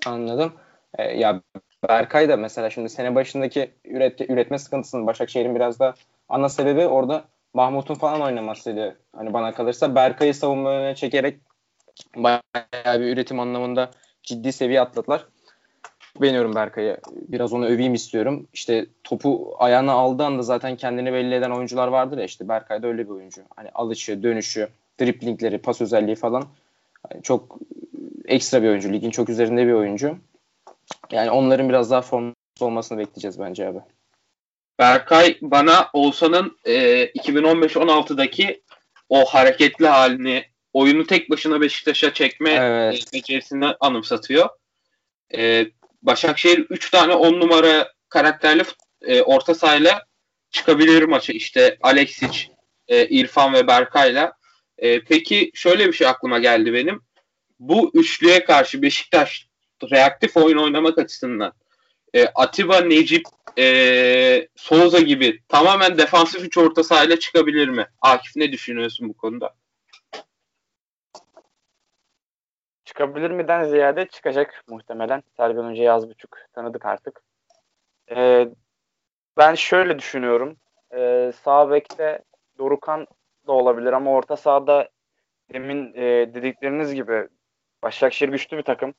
Anladım. 0.06 0.52
Ee, 0.98 1.02
ya 1.02 1.40
Berkay 1.88 2.28
da 2.28 2.36
mesela 2.36 2.70
şimdi 2.70 2.88
sene 2.88 3.14
başındaki 3.14 3.70
üret, 3.84 4.20
üretme 4.20 4.58
sıkıntısının 4.58 5.06
Başakşehir'in 5.06 5.54
biraz 5.54 5.80
da 5.80 5.94
ana 6.28 6.48
sebebi 6.48 6.86
orada 6.86 7.24
Mahmut'un 7.54 7.94
falan 7.94 8.20
oynamasıydı. 8.22 8.98
Hani 9.16 9.32
bana 9.32 9.54
kalırsa 9.54 9.94
Berkay'ı 9.94 10.34
savunma 10.34 10.70
önüne 10.70 10.94
çekerek 10.94 11.40
bayağı 12.16 13.00
bir 13.00 13.12
üretim 13.12 13.40
anlamında 13.40 13.90
ciddi 14.22 14.52
seviye 14.52 14.80
atladılar. 14.80 15.26
Beğeniyorum 16.20 16.54
Berkay'ı. 16.54 16.98
Biraz 17.12 17.52
onu 17.52 17.66
öveyim 17.66 17.94
istiyorum. 17.94 18.48
İşte 18.52 18.86
topu 19.04 19.56
ayağına 19.58 19.92
aldığı 19.92 20.24
anda 20.24 20.42
zaten 20.42 20.76
kendini 20.76 21.12
belli 21.12 21.34
eden 21.34 21.50
oyuncular 21.50 21.88
vardır 21.88 22.18
ya 22.18 22.24
işte 22.24 22.48
Berkay 22.48 22.82
da 22.82 22.86
öyle 22.86 23.04
bir 23.04 23.10
oyuncu. 23.10 23.42
Hani 23.56 23.70
alışı, 23.74 24.22
dönüşü, 24.22 24.68
driplingleri, 25.00 25.58
pas 25.58 25.80
özelliği 25.80 26.16
falan 26.16 26.44
çok 27.22 27.58
ekstra 28.24 28.62
bir 28.62 28.68
oyuncu. 28.68 28.92
Ligin 28.92 29.10
çok 29.10 29.28
üzerinde 29.28 29.66
bir 29.66 29.72
oyuncu. 29.72 30.18
Yani 31.12 31.30
onların 31.30 31.68
biraz 31.68 31.90
daha 31.90 32.02
formda 32.02 32.34
olmasını 32.60 32.98
bekleyeceğiz 32.98 33.40
bence 33.40 33.68
abi. 33.68 33.78
Berkay 34.78 35.38
bana 35.42 35.90
Oğuzhan'ın 35.92 36.58
e, 36.64 37.04
2015-16'daki 37.04 38.62
o 39.08 39.24
hareketli 39.24 39.86
halini 39.86 40.44
oyunu 40.76 41.06
tek 41.06 41.30
başına 41.30 41.60
Beşiktaş'a 41.60 42.14
çekme 42.14 42.50
Evet. 42.50 42.94
e, 42.94 43.16
becerisini 43.16 43.66
anımsatıyor. 43.80 44.48
E, 45.36 45.66
Başakşehir 46.02 46.58
3 46.70 46.90
tane 46.90 47.14
10 47.14 47.40
numara 47.40 47.92
karakterli 48.08 48.62
e, 49.02 49.22
orta 49.22 49.54
sahayla 49.54 50.04
çıkabilir 50.50 51.02
maça. 51.02 51.32
İşte 51.32 51.78
Alexic, 51.82 52.48
e, 52.88 53.06
İrfan 53.08 53.52
ve 53.54 53.66
Berkay'la. 53.66 54.32
E, 54.78 55.04
peki 55.04 55.50
şöyle 55.54 55.86
bir 55.88 55.92
şey 55.92 56.06
aklıma 56.06 56.38
geldi 56.38 56.72
benim. 56.72 57.00
Bu 57.58 57.90
üçlüye 57.94 58.44
karşı 58.44 58.82
Beşiktaş 58.82 59.46
reaktif 59.90 60.36
oyun 60.36 60.58
oynamak 60.58 60.98
açısından 60.98 61.52
e, 62.14 62.26
Atiba, 62.34 62.80
Necip, 62.80 63.24
e, 63.58 64.48
Souza 64.56 65.00
gibi 65.00 65.42
tamamen 65.48 65.98
defansif 65.98 66.44
üç 66.44 66.58
orta 66.58 66.84
sahayla 66.84 67.18
çıkabilir 67.18 67.68
mi? 67.68 67.86
Akif 68.00 68.36
ne 68.36 68.52
düşünüyorsun 68.52 69.08
bu 69.08 69.16
konuda? 69.16 69.54
Çıkabilir 72.86 73.30
miden 73.30 73.64
ziyade 73.64 74.06
çıkacak 74.08 74.64
muhtemelen. 74.68 75.22
Sergen 75.36 75.70
Hoca 75.70 75.82
yaz 75.82 76.08
buçuk 76.08 76.38
tanıdık 76.52 76.86
artık. 76.86 77.22
Ee, 78.10 78.48
ben 79.36 79.54
şöyle 79.54 79.98
düşünüyorum. 79.98 80.56
Ee, 80.94 81.32
sağ 81.44 81.70
bekte 81.70 82.24
Dorukan 82.58 83.06
da 83.46 83.52
olabilir 83.52 83.92
ama 83.92 84.10
orta 84.10 84.36
sahada 84.36 84.88
demin 85.52 85.94
e, 85.94 86.34
dedikleriniz 86.34 86.94
gibi 86.94 87.28
Başakşehir 87.82 88.28
güçlü 88.32 88.56
bir 88.56 88.62
takım. 88.62 88.94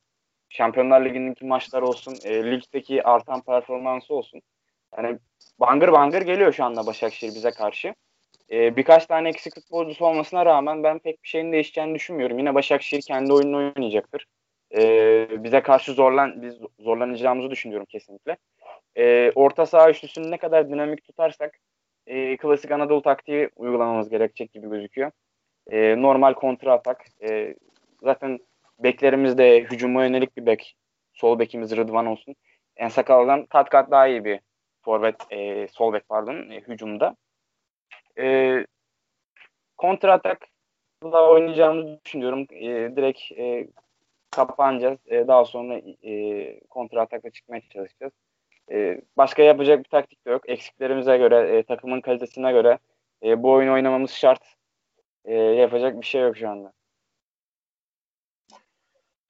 Şampiyonlar 0.48 1.04
Ligi'ndeki 1.04 1.44
maçlar 1.44 1.82
olsun, 1.82 2.14
e, 2.24 2.50
ligdeki 2.50 3.02
artan 3.02 3.40
performansı 3.40 4.14
olsun. 4.14 4.42
Yani 4.96 5.18
bangır 5.60 5.92
bangır 5.92 6.22
geliyor 6.22 6.52
şu 6.52 6.64
anda 6.64 6.86
Başakşehir 6.86 7.34
bize 7.34 7.50
karşı. 7.50 7.94
E, 8.52 8.76
birkaç 8.76 9.06
tane 9.06 9.28
eksik 9.28 9.54
futbolcusu 9.54 10.06
olmasına 10.06 10.46
rağmen 10.46 10.82
ben 10.82 10.98
pek 10.98 11.22
bir 11.22 11.28
şeyin 11.28 11.52
değişeceğini 11.52 11.94
düşünmüyorum. 11.94 12.38
Yine 12.38 12.54
Başakşehir 12.54 13.02
kendi 13.02 13.32
oyununu 13.32 13.56
oynayacaktır. 13.56 14.26
E, 14.74 15.44
bize 15.44 15.62
karşı 15.62 15.92
zorlan 15.92 16.42
biz 16.42 16.58
zorlanacağımızı 16.80 17.50
düşünüyorum 17.50 17.86
kesinlikle. 17.90 18.36
E, 18.96 19.32
orta 19.34 19.66
saha 19.66 19.90
üçlüsünü 19.90 20.30
ne 20.30 20.36
kadar 20.38 20.68
dinamik 20.68 21.04
tutarsak 21.04 21.58
e, 22.06 22.36
klasik 22.36 22.70
Anadolu 22.70 23.02
taktiği 23.02 23.50
uygulamamız 23.56 24.08
gerekecek 24.08 24.52
gibi 24.52 24.70
gözüküyor. 24.70 25.10
E, 25.70 26.02
normal 26.02 26.34
kontra 26.34 26.72
atak. 26.72 27.04
E, 27.22 27.54
zaten 28.02 28.38
beklerimiz 28.78 29.38
de 29.38 29.60
hücuma 29.60 30.04
yönelik 30.04 30.36
bir 30.36 30.46
bek. 30.46 30.76
Sol 31.14 31.38
bekimiz 31.38 31.76
Rıdvan 31.76 32.06
olsun. 32.06 32.34
En 32.76 32.88
sakaldan 32.88 33.46
kat 33.46 33.68
kat 33.70 33.90
daha 33.90 34.06
iyi 34.06 34.24
bir 34.24 34.40
forvet, 34.84 35.16
e, 35.30 35.68
sol 35.68 35.92
bek 35.92 36.08
pardon 36.08 36.50
e, 36.50 36.60
hücumda. 36.60 37.16
E, 38.18 38.66
kontra 39.76 40.20
oynayacağımızı 41.02 42.00
düşünüyorum. 42.04 42.46
E, 42.50 42.96
direkt 42.96 43.32
e, 43.38 43.68
kapanacağız. 44.30 44.98
E, 45.06 45.28
daha 45.28 45.44
sonra 45.44 45.80
e, 46.04 46.60
kontra 46.60 47.08
çıkmaya 47.30 47.60
çalışacağız. 47.60 48.12
E, 48.70 49.00
başka 49.16 49.42
yapacak 49.42 49.84
bir 49.84 49.88
taktik 49.88 50.26
de 50.26 50.30
yok. 50.30 50.48
Eksiklerimize 50.48 51.16
göre, 51.16 51.56
e, 51.56 51.62
takımın 51.62 52.00
kalitesine 52.00 52.52
göre 52.52 52.78
e, 53.22 53.42
bu 53.42 53.52
oyunu 53.52 53.72
oynamamız 53.72 54.10
şart. 54.10 54.42
E, 55.24 55.34
yapacak 55.34 56.00
bir 56.00 56.06
şey 56.06 56.22
yok 56.22 56.36
şu 56.36 56.48
anda. 56.48 56.72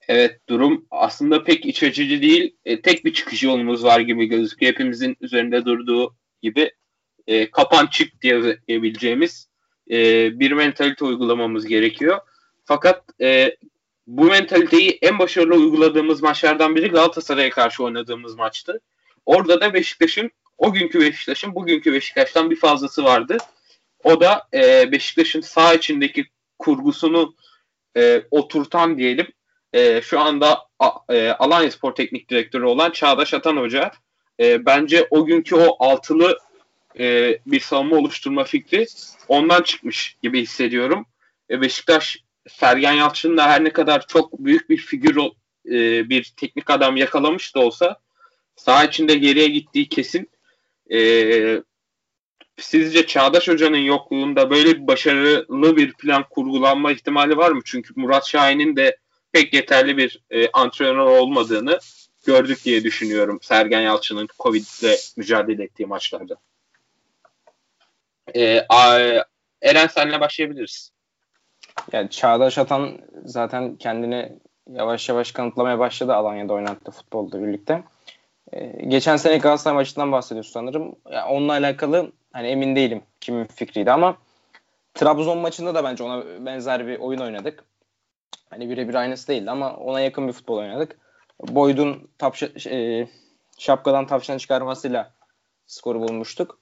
Evet 0.09 0.41
durum 0.49 0.87
aslında 0.91 1.45
pek 1.45 1.67
iç 1.67 1.83
açıcı 1.83 2.23
değil. 2.23 2.57
E, 2.65 2.83
tek 2.83 3.05
bir 3.05 3.13
çıkış 3.13 3.43
yolumuz 3.43 3.85
var 3.85 4.01
gibi 4.01 4.27
gözüküyor. 4.27 4.73
Hepimizin 4.73 5.17
üzerinde 5.21 5.65
durduğu 5.65 6.15
gibi 6.43 6.73
e, 7.29 7.51
kapan 7.51 7.87
çık 7.87 8.23
diye 8.23 8.59
diyebileceğimiz 8.69 9.49
e, 9.91 9.97
bir 10.41 10.53
mentalite 10.53 11.05
uygulamamız 11.05 11.67
gerekiyor. 11.67 12.19
Fakat 12.65 13.05
e, 13.21 13.57
bu 14.07 14.25
mentaliteyi 14.25 14.99
en 15.03 15.19
başarılı 15.19 15.55
uyguladığımız 15.55 16.23
maçlardan 16.23 16.77
biri 16.77 16.89
Galatasaray'a 16.89 17.51
karşı 17.51 17.85
oynadığımız 17.85 18.35
maçtı. 18.35 18.81
Orada 19.27 19.61
da 19.61 19.75
Beşiktaş'ın 19.75 20.31
o 20.59 20.73
günkü 20.73 21.01
Beşiktaş'ın 21.01 21.55
bugünkü 21.55 21.93
Beşiktaş'tan 21.93 22.51
bir 22.51 22.57
fazlası 22.57 23.05
vardı. 23.05 23.37
O 24.05 24.21
da 24.21 24.49
e, 24.55 24.93
Beşiktaş'ın 24.93 25.41
sağ 25.41 25.75
içindeki 25.75 26.27
kurgusunu 26.59 27.35
e, 27.97 28.23
oturtan 28.31 28.99
diyelim 28.99 29.27
e, 29.73 30.03
şu 30.03 30.21
anda 30.21 30.59
a, 30.79 30.91
e, 31.09 31.31
Alanya 31.31 31.71
Spor 31.71 31.95
Teknik 31.95 32.31
Direktörü 32.31 32.65
olan 32.65 32.91
Çağdaş 32.91 33.35
Atan 33.35 33.57
Hoca 33.57 33.91
e, 34.41 34.67
bence 34.67 35.07
o 35.11 35.25
günkü 35.25 35.57
o 35.57 35.77
altılı 35.85 36.39
e, 36.99 37.39
bir 37.47 37.61
savunma 37.61 37.97
oluşturma 37.97 38.45
fikri 38.45 38.87
ondan 39.29 39.63
çıkmış 39.63 40.17
gibi 40.23 40.43
hissediyorum. 40.43 41.07
E, 41.51 41.61
Beşiktaş 41.61 42.25
Sergen 42.49 42.93
Yalçın'ın 42.93 43.37
da 43.37 43.49
her 43.49 43.65
ne 43.65 43.71
kadar 43.71 44.07
çok 44.07 44.39
büyük 44.39 44.71
bir 44.71 44.77
figür 44.77 45.17
e, 45.67 46.09
bir 46.09 46.33
teknik 46.37 46.71
adam 46.71 46.97
yakalamış 46.97 47.55
da 47.55 47.61
olsa 47.61 47.97
sağ 48.57 48.85
içinde 48.85 49.15
geriye 49.15 49.49
gittiği 49.49 49.89
kesin. 49.89 50.31
E, 50.93 51.63
sizce 52.57 53.07
Çağdaş 53.07 53.49
Hoca'nın 53.49 53.77
yokluğunda 53.77 54.51
böyle 54.51 54.77
bir 54.77 54.87
başarılı 54.87 55.77
bir 55.77 55.93
plan 55.93 56.25
kurgulanma 56.31 56.93
ihtimali 56.93 57.37
var 57.37 57.51
mı? 57.51 57.61
Çünkü 57.65 57.93
Murat 57.97 58.27
Şahin'in 58.27 58.77
de 58.77 58.97
pek 59.33 59.55
yeterli 59.55 59.97
bir 59.97 60.21
e, 60.31 60.51
antrenör 60.51 60.97
olmadığını 60.97 61.79
gördük 62.27 62.65
diye 62.65 62.85
düşünüyorum 62.85 63.39
Sergen 63.43 63.81
Yalçın'ın 63.81 64.29
Covid'le 64.39 64.97
mücadele 65.17 65.65
ettiği 65.65 65.87
maçlarda. 65.87 66.37
E, 68.35 68.67
a, 68.69 68.99
Eren 69.63 69.87
senle 69.87 70.21
başlayabiliriz. 70.21 70.93
Yani 71.93 72.11
Çağdaş 72.11 72.59
Atan 72.59 72.99
zaten 73.25 73.77
kendini 73.77 74.33
yavaş 74.73 75.09
yavaş 75.09 75.33
kanıtlamaya 75.33 75.79
başladı 75.79 76.15
Alanya'da 76.15 76.53
oynattığı 76.53 76.91
futbolda 76.91 77.43
birlikte. 77.43 77.83
Ee, 78.53 78.67
geçen 78.89 79.17
sene 79.17 79.39
Galatasaray 79.39 79.75
maçından 79.75 80.13
bahsediyorsun 80.13 80.53
sanırım. 80.53 80.97
Yani 81.11 81.31
onunla 81.31 81.53
alakalı 81.53 82.13
hani 82.33 82.49
emin 82.49 82.77
değilim 82.77 83.03
kimin 83.21 83.45
fikriydi 83.45 83.91
ama 83.93 84.17
Trabzon 84.95 85.39
maçında 85.39 85.75
da 85.75 85.85
bence 85.85 86.05
ona 86.05 86.47
benzer 86.47 86.87
bir 86.87 86.99
oyun 86.99 87.21
oynadık. 87.21 87.65
Hani 88.51 88.71
birebir 88.71 88.95
aynısı 88.95 89.29
değildi 89.29 89.51
ama 89.51 89.77
ona 89.77 90.01
yakın 90.01 90.29
bir 90.29 90.33
futbol 90.33 90.57
oynadık. 90.59 90.99
Boyd'un 91.49 92.09
tapşa, 92.19 92.49
e, 92.71 93.09
şapkadan 93.59 94.07
tavşan 94.07 94.39
çıkarmasıyla 94.39 95.13
skoru 95.67 96.01
bulmuştuk. 96.01 96.59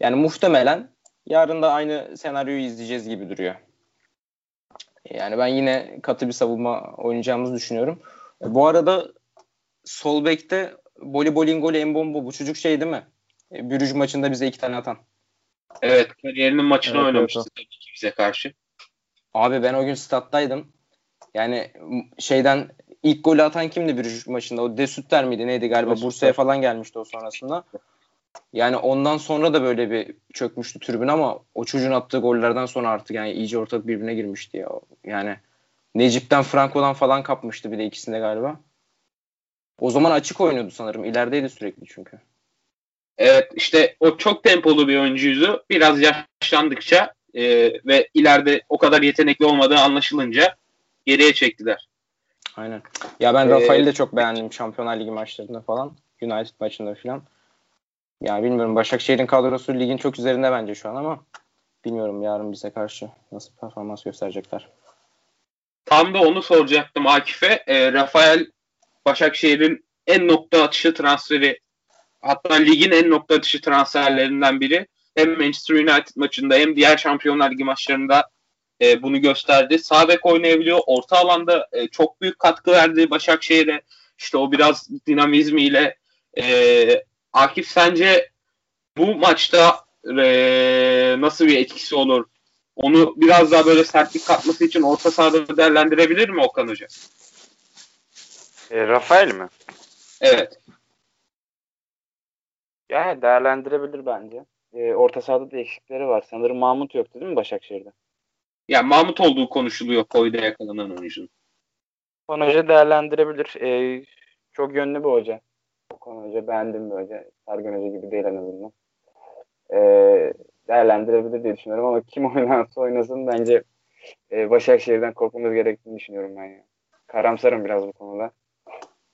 Yani 0.00 0.16
muhtemelen 0.16 0.88
yarın 1.26 1.62
da 1.62 1.72
aynı 1.72 2.16
senaryoyu 2.16 2.60
izleyeceğiz 2.60 3.08
gibi 3.08 3.30
duruyor. 3.30 3.54
Yani 5.10 5.38
ben 5.38 5.46
yine 5.46 5.98
katı 6.02 6.28
bir 6.28 6.32
savunma 6.32 6.94
oynayacağımızı 6.96 7.54
düşünüyorum. 7.54 8.02
Bu 8.40 8.66
arada 8.66 9.12
sol 9.84 10.24
bekte 10.24 10.74
Boli 11.00 11.34
Bolingoli 11.34 11.84
Mbombo 11.84 12.24
bu 12.24 12.32
çocuk 12.32 12.56
şey 12.56 12.80
değil 12.80 12.90
mi? 12.90 13.06
E, 13.52 13.70
Bürüj 13.70 13.92
maçında 13.92 14.30
bize 14.30 14.46
iki 14.46 14.58
tane 14.58 14.76
atan. 14.76 14.98
Evet 15.82 16.08
kariyerinin 16.22 16.64
maçını 16.64 16.96
Evet, 16.96 17.06
oynamıştı 17.06 17.40
evet, 17.40 17.52
tabii 17.56 17.68
ki 17.68 17.90
bize 17.96 18.10
karşı. 18.10 18.52
Abi 19.34 19.62
ben 19.62 19.74
o 19.74 19.84
gün 19.84 19.94
stat'taydım. 19.94 20.72
Yani 21.34 21.70
şeyden 22.18 22.70
ilk 23.02 23.24
golü 23.24 23.42
atan 23.42 23.68
kimdi 23.68 23.96
Bürüj 23.96 24.26
maçında? 24.26 24.62
O 24.62 24.76
Desütter 24.76 25.24
miydi 25.24 25.46
neydi 25.46 25.68
galiba? 25.68 25.90
Bursa'ya 26.02 26.32
falan 26.32 26.60
gelmişti 26.60 26.98
o 26.98 27.04
sonrasında. 27.04 27.64
Yani 28.52 28.76
ondan 28.76 29.16
sonra 29.16 29.54
da 29.54 29.62
böyle 29.62 29.90
bir 29.90 30.14
çökmüştü 30.32 30.78
tribün 30.78 31.08
ama 31.08 31.38
o 31.54 31.64
çocuğun 31.64 31.92
attığı 31.92 32.18
gollerden 32.18 32.66
sonra 32.66 32.88
artık 32.88 33.10
yani 33.10 33.32
iyice 33.32 33.58
ortalık 33.58 33.86
birbirine 33.86 34.14
girmişti 34.14 34.56
ya. 34.56 34.68
Yani 35.04 35.36
Necip'ten 35.94 36.42
Franco'dan 36.42 36.94
falan 36.94 37.22
kapmıştı 37.22 37.72
bir 37.72 37.78
de 37.78 37.84
ikisinde 37.84 38.18
galiba. 38.18 38.60
O 39.80 39.90
zaman 39.90 40.10
açık 40.10 40.40
oynuyordu 40.40 40.70
sanırım. 40.70 41.04
İlerideydi 41.04 41.48
sürekli 41.48 41.86
çünkü. 41.86 42.18
Evet 43.18 43.50
işte 43.54 43.96
o 44.00 44.16
çok 44.16 44.44
tempolu 44.44 44.88
bir 44.88 44.98
oyuncuydu. 44.98 45.64
Biraz 45.70 46.00
yaşlandıkça 46.00 47.14
e, 47.34 47.42
ve 47.86 48.08
ileride 48.14 48.62
o 48.68 48.78
kadar 48.78 49.02
yetenekli 49.02 49.44
olmadığı 49.44 49.78
anlaşılınca 49.78 50.56
geriye 51.06 51.32
çektiler. 51.32 51.88
Aynen. 52.56 52.82
Ya 53.20 53.34
ben 53.34 53.46
ee, 53.46 53.50
Rafael'i 53.50 53.86
de 53.86 53.92
çok 53.92 54.16
beğendim 54.16 54.52
Şampiyonlar 54.52 54.96
Ligi 54.96 55.10
maçlarında 55.10 55.60
falan. 55.60 55.96
United 56.22 56.54
maçında 56.60 56.94
falan. 56.94 57.22
Yani 58.22 58.44
bilmiyorum 58.44 58.76
Başakşehir'in 58.76 59.26
kadrosu 59.26 59.74
ligin 59.74 59.96
çok 59.96 60.18
üzerinde 60.18 60.52
bence 60.52 60.74
şu 60.74 60.88
an 60.88 60.94
ama 60.94 61.24
bilmiyorum 61.84 62.22
yarın 62.22 62.52
bize 62.52 62.70
karşı 62.70 63.08
nasıl 63.32 63.52
performans 63.54 64.02
gösterecekler. 64.02 64.68
Tam 65.84 66.14
da 66.14 66.20
onu 66.20 66.42
soracaktım 66.42 67.06
Akif'e. 67.06 67.64
E, 67.66 67.92
Rafael 67.92 68.46
Başakşehir'in 69.06 69.84
en 70.06 70.28
nokta 70.28 70.62
atışı 70.62 70.94
transferi 70.94 71.60
hatta 72.20 72.54
ligin 72.54 72.90
en 72.90 73.10
nokta 73.10 73.34
atışı 73.34 73.60
transferlerinden 73.60 74.60
biri. 74.60 74.86
Hem 75.14 75.30
Manchester 75.30 75.74
United 75.74 76.16
maçında 76.16 76.54
hem 76.54 76.76
diğer 76.76 76.96
Şampiyonlar 76.96 77.50
Ligi 77.50 77.64
maçlarında 77.64 78.30
e, 78.82 79.02
bunu 79.02 79.20
gösterdi. 79.20 79.78
Sağ 79.78 80.08
bek 80.08 80.26
oynayabiliyor. 80.26 80.80
Orta 80.86 81.16
alanda 81.16 81.68
e, 81.72 81.88
çok 81.88 82.20
büyük 82.20 82.38
katkı 82.38 82.72
verdi 82.72 83.10
Başakşehir'e. 83.10 83.82
İşte 84.18 84.38
o 84.38 84.52
biraz 84.52 84.88
dinamizmiyle. 85.06 85.96
E, 86.38 87.04
Akif 87.32 87.66
sence 87.66 88.30
bu 88.96 89.14
maçta 89.14 89.84
e, 90.18 91.16
nasıl 91.18 91.46
bir 91.46 91.58
etkisi 91.58 91.94
olur? 91.94 92.24
Onu 92.76 93.14
biraz 93.16 93.52
daha 93.52 93.66
böyle 93.66 93.84
sertlik 93.84 94.26
katması 94.26 94.64
için 94.64 94.82
orta 94.82 95.10
sahada 95.10 95.56
değerlendirebilir 95.56 96.28
mi 96.28 96.42
Okan 96.42 96.68
Hoca? 96.68 96.86
E, 98.70 98.86
Rafael 98.88 99.34
mi? 99.34 99.48
Evet. 100.20 100.58
Yani 102.90 103.22
değerlendirebilir 103.22 104.06
bence. 104.06 104.44
E, 104.74 104.94
orta 104.94 105.20
sahada 105.20 105.50
da 105.50 105.56
eksikleri 105.56 106.06
var. 106.06 106.24
Sanırım 106.30 106.56
Mahmut 106.56 106.94
yoktu 106.94 107.20
değil 107.20 107.30
mi 107.30 107.36
Başakşehir'de? 107.36 107.92
Yani 108.68 108.88
Mahmut 108.88 109.20
olduğu 109.20 109.48
konuşuluyor 109.48 110.04
Koy'da 110.04 110.36
yakalanan 110.36 110.98
oyuncunun. 110.98 111.28
Okan 112.28 112.46
Hoca 112.46 112.68
değerlendirebilir. 112.68 113.62
E, 113.62 114.04
çok 114.52 114.74
yönlü 114.74 114.98
bir 114.98 115.08
hoca. 115.08 115.40
Okan 115.92 116.12
Hoca 116.16 116.48
beğendim 116.48 116.90
hoca. 116.90 117.24
Sergen 117.48 117.72
Hoca 117.72 117.86
gibi 117.86 118.10
değil 118.10 118.24
en 118.24 118.36
azından. 118.36 118.72
E, 119.72 119.78
değerlendirebilir 120.68 121.44
diye 121.44 121.56
düşünüyorum 121.56 121.86
ama 121.86 122.02
kim 122.02 122.26
oynarsa 122.36 122.80
oynasın 122.80 123.26
bence 123.26 123.62
e, 124.32 124.50
Başakşehir'den 124.50 125.14
korkmamız 125.14 125.54
gerektiğini 125.54 125.98
düşünüyorum 125.98 126.36
ben 126.36 126.44
ya. 126.44 126.64
Karamsarım 127.06 127.64
biraz 127.64 127.86
bu 127.86 127.92
konuda. 127.92 128.30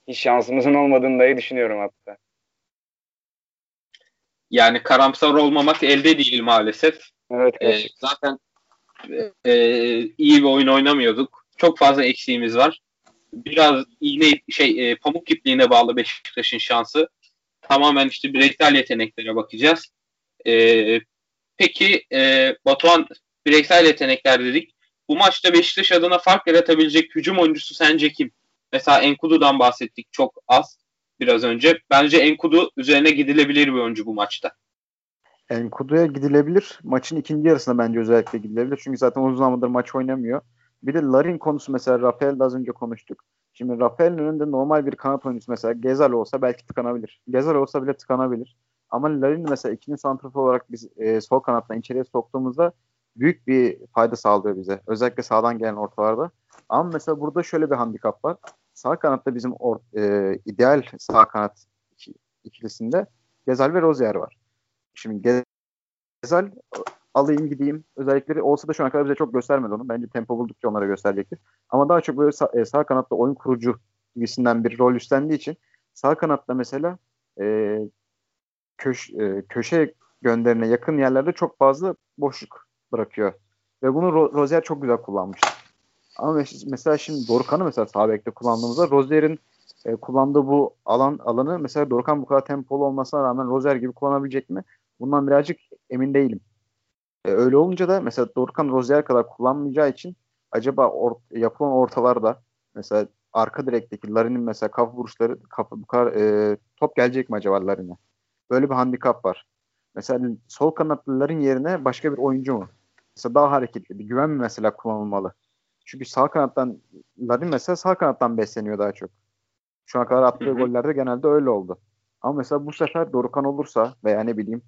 Hiç 0.08 0.18
şansımızın 0.18 0.74
olmadığını 0.74 1.18
dahi 1.18 1.36
düşünüyorum 1.36 1.78
hatta. 1.78 2.16
Yani 4.50 4.82
karamsar 4.82 5.34
olmamak 5.34 5.82
elde 5.82 6.18
değil 6.18 6.42
maalesef. 6.42 7.00
Evet. 7.30 7.54
Ee, 7.62 7.78
zaten 8.00 8.38
e, 9.44 9.54
iyi 10.00 10.38
bir 10.38 10.48
oyun 10.48 10.66
oynamıyorduk. 10.66 11.44
Çok 11.56 11.78
fazla 11.78 12.04
eksiğimiz 12.04 12.56
var. 12.56 12.80
Biraz 13.44 13.84
iğne 14.00 14.40
şey 14.48 14.90
e, 14.90 14.96
pamuk 14.96 15.30
ipliğine 15.30 15.70
bağlı 15.70 15.96
Beşiktaş'ın 15.96 16.58
şansı. 16.58 17.08
Tamamen 17.60 18.08
işte 18.08 18.32
bireysel 18.32 18.74
yeteneklere 18.74 19.36
bakacağız. 19.36 19.86
E, 20.46 21.00
peki 21.56 22.04
e, 22.12 22.54
Batuhan 22.64 23.06
bireysel 23.46 23.86
yetenekler 23.86 24.44
dedik. 24.44 24.74
Bu 25.08 25.16
maçta 25.16 25.52
Beşiktaş 25.52 25.92
adına 25.92 26.18
fark 26.18 26.46
yaratabilecek 26.46 27.14
hücum 27.14 27.38
oyuncusu 27.38 27.74
sence 27.74 28.12
kim? 28.12 28.30
Mesela 28.72 29.00
Enkudu'dan 29.00 29.58
bahsettik 29.58 30.12
çok 30.12 30.42
az 30.48 30.78
biraz 31.20 31.44
önce. 31.44 31.78
Bence 31.90 32.18
Enkudu 32.18 32.70
üzerine 32.76 33.10
gidilebilir 33.10 33.66
bir 33.66 33.72
oyuncu 33.72 34.06
bu 34.06 34.14
maçta. 34.14 34.52
Enkudu'ya 35.50 36.06
gidilebilir. 36.06 36.78
Maçın 36.82 37.16
ikinci 37.16 37.48
yarısında 37.48 37.78
bence 37.78 38.00
özellikle 38.00 38.38
gidilebilir. 38.38 38.80
Çünkü 38.84 38.98
zaten 38.98 39.20
uzun 39.20 39.36
zamandır 39.36 39.66
maç 39.66 39.94
oynamıyor. 39.94 40.42
Bir 40.82 40.94
de 40.94 41.02
Larin 41.02 41.38
konusu 41.38 41.72
mesela 41.72 42.00
Rafael 42.00 42.40
az 42.40 42.54
önce 42.54 42.72
konuştuk. 42.72 43.24
Şimdi 43.52 43.78
Rafael'in 43.80 44.18
önünde 44.18 44.50
normal 44.50 44.86
bir 44.86 44.96
kanat 44.96 45.26
oyuncusu 45.26 45.52
mesela 45.52 45.72
Gezal 45.72 46.12
olsa 46.12 46.42
belki 46.42 46.66
tıkanabilir. 46.66 47.22
Gezal 47.30 47.54
olsa 47.54 47.82
bile 47.82 47.96
tıkanabilir. 47.96 48.56
Ama 48.90 49.20
Larin 49.20 49.50
mesela 49.50 49.74
ikinci 49.74 49.98
santrafor 49.98 50.42
olarak 50.42 50.72
biz 50.72 50.88
e, 50.96 51.20
sol 51.20 51.40
kanattan 51.40 51.78
içeriye 51.78 52.04
soktuğumuzda 52.04 52.72
büyük 53.16 53.46
bir 53.46 53.86
fayda 53.86 54.16
sağlıyor 54.16 54.56
bize. 54.56 54.82
Özellikle 54.86 55.22
sağdan 55.22 55.58
gelen 55.58 55.76
ortalarda. 55.76 56.30
Ama 56.68 56.90
mesela 56.92 57.20
burada 57.20 57.42
şöyle 57.42 57.70
bir 57.70 57.76
handikap 57.76 58.24
var. 58.24 58.36
Sağ 58.74 58.98
kanatta 58.98 59.34
bizim 59.34 59.52
or, 59.58 59.78
e, 59.96 60.34
ideal 60.44 60.82
sağ 60.98 61.28
kanat 61.28 61.66
ikilisinde 62.44 63.06
Gezal 63.46 63.74
ve 63.74 63.82
Rozier 63.82 64.14
var. 64.14 64.38
Şimdi 64.94 65.44
Gezal 66.22 66.50
alayım 67.14 67.48
gideyim 67.48 67.84
özellikleri 67.96 68.42
olsa 68.42 68.68
da 68.68 68.72
şu 68.72 68.84
ana 68.84 68.90
kadar 68.90 69.04
bize 69.04 69.14
çok 69.14 69.34
göstermedi 69.34 69.74
onu. 69.74 69.88
Bence 69.88 70.06
tempo 70.08 70.38
buldukça 70.38 70.68
onlara 70.68 70.86
gösterecektir. 70.86 71.38
Ama 71.70 71.88
daha 71.88 72.00
çok 72.00 72.18
böyle 72.18 72.32
sağ, 72.32 72.50
e, 72.54 72.64
sağ 72.64 72.84
kanatta 72.84 73.14
oyun 73.16 73.34
kurucu 73.34 73.76
gibisinden 74.16 74.64
bir 74.64 74.78
rol 74.78 74.94
üstlendiği 74.94 75.38
için 75.38 75.56
sağ 75.94 76.14
kanatta 76.14 76.54
mesela 76.54 76.98
e, 77.40 77.78
köş, 78.78 79.10
e, 79.10 79.42
köşe 79.48 79.94
gönderine 80.22 80.68
yakın 80.68 80.98
yerlerde 80.98 81.32
çok 81.32 81.58
fazla 81.58 81.94
boşluk 82.18 82.66
bırakıyor. 82.92 83.32
Ve 83.82 83.94
bunu 83.94 84.06
Ro- 84.06 84.34
Rozier 84.34 84.62
çok 84.62 84.82
güzel 84.82 84.96
kullanmış. 84.96 85.40
Ama 86.18 86.42
mesela 86.66 86.98
şimdi 86.98 87.28
Dorukhan'ı 87.28 87.64
mesela 87.64 87.86
sağ 87.86 88.08
bekte 88.08 88.30
kullandığımızda 88.30 88.90
Rozier'in 88.90 89.38
e, 89.84 89.96
kullandığı 89.96 90.46
bu 90.46 90.74
alan 90.84 91.18
alanı 91.24 91.58
mesela 91.58 91.90
Dorukhan 91.90 92.22
bu 92.22 92.26
kadar 92.26 92.44
tempolu 92.44 92.84
olmasına 92.84 93.22
rağmen 93.22 93.46
Rozier 93.46 93.76
gibi 93.76 93.92
kullanabilecek 93.92 94.50
mi? 94.50 94.62
Bundan 95.00 95.26
birazcık 95.26 95.58
emin 95.90 96.14
değilim. 96.14 96.40
E, 97.28 97.30
öyle 97.30 97.56
olunca 97.56 97.88
da 97.88 98.00
mesela 98.00 98.28
Dorukhan 98.36 98.68
Rozier 98.68 99.04
kadar 99.04 99.28
kullanmayacağı 99.28 99.90
için 99.90 100.16
acaba 100.52 100.88
or, 100.88 101.14
yapılan 101.30 101.72
ortalarda 101.72 102.42
mesela 102.74 103.06
arka 103.32 103.66
direkteki 103.66 104.14
Larin'in 104.14 104.40
mesela 104.40 104.70
kafa 104.70 104.92
vuruşları 104.92 105.42
kafa, 105.42 105.76
bu 105.76 105.86
kadar 105.86 106.12
e, 106.12 106.56
top 106.76 106.96
gelecek 106.96 107.30
mi 107.30 107.36
acaba 107.36 107.66
Larin'e? 107.66 107.96
Böyle 108.50 108.70
bir 108.70 108.74
handikap 108.74 109.24
var. 109.24 109.46
Mesela 109.94 110.28
sol 110.48 110.70
kanatlıların 110.70 111.40
yerine 111.40 111.84
başka 111.84 112.12
bir 112.12 112.18
oyuncu 112.18 112.54
mu? 112.54 112.68
Mesela 113.16 113.34
daha 113.34 113.50
hareketli 113.50 113.98
bir 113.98 114.04
güven 114.04 114.30
mi 114.30 114.40
mesela 114.40 114.76
kullanılmalı? 114.76 115.32
Çünkü 115.84 116.04
sağ 116.04 116.28
kanattan 116.28 116.78
Larin 117.20 117.48
mesela 117.48 117.76
sağ 117.76 117.94
kanattan 117.94 118.38
besleniyor 118.38 118.78
daha 118.78 118.92
çok. 118.92 119.10
Şu 119.86 119.98
ana 119.98 120.06
kadar 120.06 120.22
attığı 120.22 120.52
gollerde 120.52 120.92
genelde 120.92 121.28
öyle 121.28 121.50
oldu. 121.50 121.78
Ama 122.20 122.34
mesela 122.34 122.66
bu 122.66 122.72
sefer 122.72 123.12
Dorukan 123.12 123.44
olursa 123.44 123.94
veya 124.04 124.20
ne 124.20 124.36
bileyim 124.36 124.62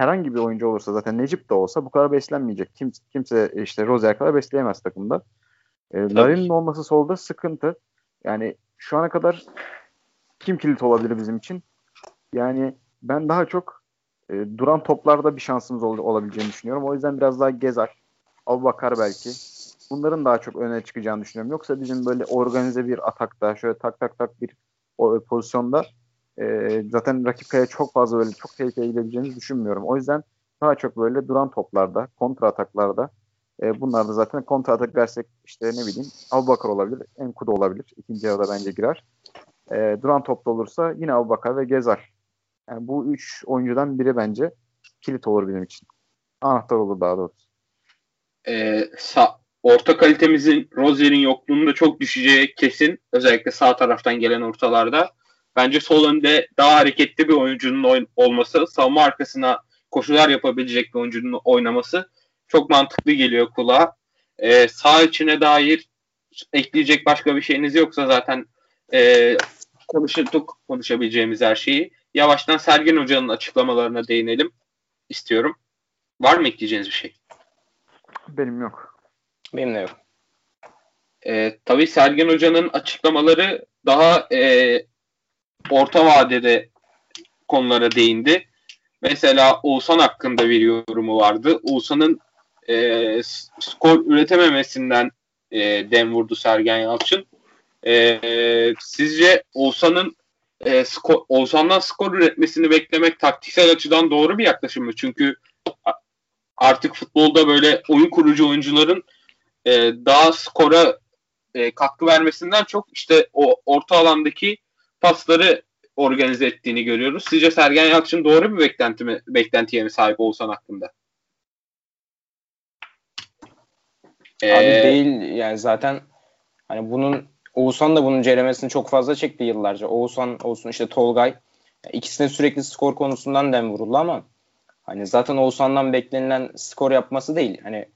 herhangi 0.00 0.34
bir 0.34 0.38
oyuncu 0.38 0.68
olursa 0.68 0.92
zaten 0.92 1.18
Necip 1.18 1.50
de 1.50 1.54
olsa 1.54 1.84
bu 1.84 1.90
kadar 1.90 2.12
beslenmeyecek. 2.12 2.74
Kim, 2.74 2.92
kimse 3.12 3.52
işte 3.56 3.86
Rozier 3.86 4.18
kadar 4.18 4.34
besleyemez 4.34 4.80
takımda. 4.80 5.22
E, 5.94 6.14
Larin'in 6.14 6.48
olması 6.48 6.84
solda 6.84 7.16
sıkıntı. 7.16 7.74
Yani 8.24 8.56
şu 8.78 8.98
ana 8.98 9.08
kadar 9.08 9.44
kim 10.38 10.58
kilit 10.58 10.82
olabilir 10.82 11.18
bizim 11.18 11.36
için? 11.36 11.62
Yani 12.34 12.74
ben 13.02 13.28
daha 13.28 13.46
çok 13.46 13.82
e, 14.30 14.34
duran 14.58 14.82
toplarda 14.82 15.36
bir 15.36 15.40
şansımız 15.40 15.82
ol, 15.82 15.98
olabileceğini 15.98 16.50
düşünüyorum. 16.50 16.84
O 16.84 16.94
yüzden 16.94 17.16
biraz 17.16 17.40
daha 17.40 17.50
Gezar, 17.50 18.02
Abubakar 18.46 18.94
belki. 18.98 19.30
Bunların 19.90 20.24
daha 20.24 20.38
çok 20.38 20.56
öne 20.56 20.80
çıkacağını 20.80 21.22
düşünüyorum. 21.22 21.50
Yoksa 21.50 21.80
bizim 21.80 22.06
böyle 22.06 22.24
organize 22.24 22.86
bir 22.86 23.08
atakta, 23.08 23.56
şöyle 23.56 23.78
tak 23.78 24.00
tak 24.00 24.18
tak 24.18 24.40
bir 24.40 24.56
o, 24.98 25.20
pozisyonda 25.20 25.84
e, 26.40 26.82
zaten 26.90 27.26
rakip 27.26 27.48
kaya 27.48 27.66
çok 27.66 27.92
fazla 27.92 28.18
böyle 28.18 28.30
çok 28.30 28.56
tehlikeye 28.56 28.86
gidebileceğimizi 28.86 29.36
düşünmüyorum. 29.36 29.84
O 29.84 29.96
yüzden 29.96 30.22
daha 30.62 30.74
çok 30.74 30.96
böyle 30.96 31.28
duran 31.28 31.50
toplarda, 31.50 32.08
kontra 32.16 32.46
ataklarda 32.46 33.10
e, 33.62 33.80
bunlar 33.80 34.08
da 34.08 34.12
zaten 34.12 34.42
kontra 34.42 34.72
atak 34.72 34.96
versek 34.96 35.26
işte 35.44 35.66
ne 35.66 35.86
bileyim 35.86 36.10
Abubakar 36.30 36.68
olabilir, 36.68 37.06
Enkudu 37.18 37.52
olabilir. 37.52 37.84
İkinci 37.96 38.26
yarıda 38.26 38.52
bence 38.52 38.70
girer. 38.70 39.04
E, 39.72 39.96
duran 40.02 40.22
topta 40.22 40.50
olursa 40.50 40.92
yine 40.92 41.12
Abubakar 41.12 41.56
ve 41.56 41.64
Gezar. 41.64 42.12
Yani 42.70 42.86
bu 42.86 43.12
üç 43.12 43.42
oyuncudan 43.46 43.98
biri 43.98 44.16
bence 44.16 44.50
kilit 45.00 45.26
olur 45.26 45.48
benim 45.48 45.62
için. 45.62 45.88
Anahtar 46.40 46.76
olur 46.76 47.00
daha 47.00 47.16
doğrusu. 47.16 47.50
Ee, 48.48 48.88
sa- 48.96 49.34
orta 49.62 49.96
kalitemizin 49.96 50.68
Rozier'in 50.76 51.18
yokluğunda 51.18 51.74
çok 51.74 52.00
düşeceği 52.00 52.54
kesin. 52.54 52.98
Özellikle 53.12 53.50
sağ 53.50 53.76
taraftan 53.76 54.14
gelen 54.14 54.40
ortalarda. 54.40 55.10
Bence 55.56 55.80
sol 55.80 56.04
önde 56.08 56.48
daha 56.56 56.76
hareketli 56.76 57.28
bir 57.28 57.34
oyuncunun 57.34 57.82
oyn- 57.82 58.08
olması, 58.16 58.66
savunma 58.66 59.02
arkasına 59.04 59.62
koşular 59.90 60.28
yapabilecek 60.28 60.94
bir 60.94 61.00
oyuncunun 61.00 61.40
oynaması 61.44 62.10
çok 62.48 62.70
mantıklı 62.70 63.12
geliyor 63.12 63.50
kulağa. 63.50 63.96
Ee, 64.38 64.68
sağ 64.68 65.02
içine 65.02 65.40
dair 65.40 65.88
ekleyecek 66.52 67.06
başka 67.06 67.36
bir 67.36 67.42
şeyiniz 67.42 67.74
yoksa 67.74 68.06
zaten 68.06 68.46
e, 68.92 69.36
konuştuk 69.88 70.60
konuşabileceğimiz 70.68 71.40
her 71.40 71.56
şeyi. 71.56 71.90
Yavaştan 72.14 72.56
Sergen 72.56 72.96
Hoca'nın 72.96 73.28
açıklamalarına 73.28 74.08
değinelim 74.08 74.52
istiyorum. 75.08 75.56
Var 76.20 76.36
mı 76.36 76.48
ekleyeceğiniz 76.48 76.88
bir 76.88 76.92
şey? 76.92 77.16
Benim 78.28 78.60
yok. 78.60 79.00
Benim 79.54 79.74
de 79.74 79.78
yok. 79.78 79.90
Ee, 81.26 81.58
tabii 81.64 81.86
Sergen 81.86 82.28
Hoca'nın 82.28 82.68
açıklamaları 82.68 83.66
daha 83.86 84.28
e, 84.32 84.86
orta 85.70 86.06
vadede 86.06 86.68
konulara 87.48 87.90
değindi. 87.90 88.46
Mesela 89.02 89.60
Oğuzhan 89.62 89.98
hakkında 89.98 90.48
bir 90.48 90.60
yorumu 90.60 91.16
vardı. 91.16 91.60
Oğuzhan'ın 91.62 92.20
e, 92.68 93.22
skor 93.60 94.06
üretememesinden 94.06 95.10
e, 95.50 95.60
dem 95.90 96.14
vurdu 96.14 96.36
Sergen 96.36 96.78
Yalçın. 96.78 97.26
E, 97.86 98.20
sizce 98.80 99.42
Oğuzhan'ın 99.54 100.16
e, 100.60 100.84
skor, 100.84 101.24
Oğuzhan'dan 101.28 101.78
skor 101.78 102.14
üretmesini 102.14 102.70
beklemek 102.70 103.20
taktiksel 103.20 103.70
açıdan 103.70 104.10
doğru 104.10 104.38
bir 104.38 104.44
yaklaşım 104.44 104.84
mı? 104.84 104.92
Çünkü 104.96 105.34
artık 106.56 106.94
futbolda 106.94 107.48
böyle 107.48 107.82
oyun 107.88 108.10
kurucu 108.10 108.48
oyuncuların 108.48 109.04
e, 109.64 109.72
daha 110.06 110.32
skora 110.32 110.98
e, 111.54 111.70
katkı 111.70 112.06
vermesinden 112.06 112.64
çok 112.64 112.88
işte 112.92 113.28
o 113.32 113.56
orta 113.66 113.96
alandaki 113.96 114.56
pasları 115.00 115.62
organize 115.96 116.46
ettiğini 116.46 116.84
görüyoruz. 116.84 117.24
Sizce 117.30 117.50
Sergen 117.50 117.86
Yalçın 117.86 118.24
doğru 118.24 118.52
bir 118.52 118.58
beklenti 118.58 119.04
mi, 119.04 119.20
beklentiye 119.28 119.82
mi 119.82 119.90
sahip 119.90 120.20
olsan 120.20 120.48
hakkında? 120.48 120.92
Abi 124.42 124.64
ee, 124.64 124.82
değil 124.82 125.36
yani 125.36 125.58
zaten 125.58 126.00
hani 126.68 126.90
bunun 126.90 127.28
Oğuzhan 127.54 127.96
da 127.96 128.04
bunun 128.04 128.22
ceremesini 128.22 128.70
çok 128.70 128.88
fazla 128.88 129.14
çekti 129.14 129.44
yıllarca. 129.44 129.86
Oğuzhan 129.86 130.38
olsun 130.42 130.70
işte 130.70 130.86
Tolgay 130.86 131.34
ikisine 131.92 132.28
sürekli 132.28 132.64
skor 132.64 132.94
konusundan 132.94 133.52
dem 133.52 133.70
vuruldu 133.70 133.96
ama 133.96 134.24
hani 134.82 135.06
zaten 135.06 135.36
Oğuzhan'dan 135.36 135.92
beklenilen 135.92 136.50
skor 136.56 136.90
yapması 136.90 137.36
değil. 137.36 137.60
Hani 137.62 137.88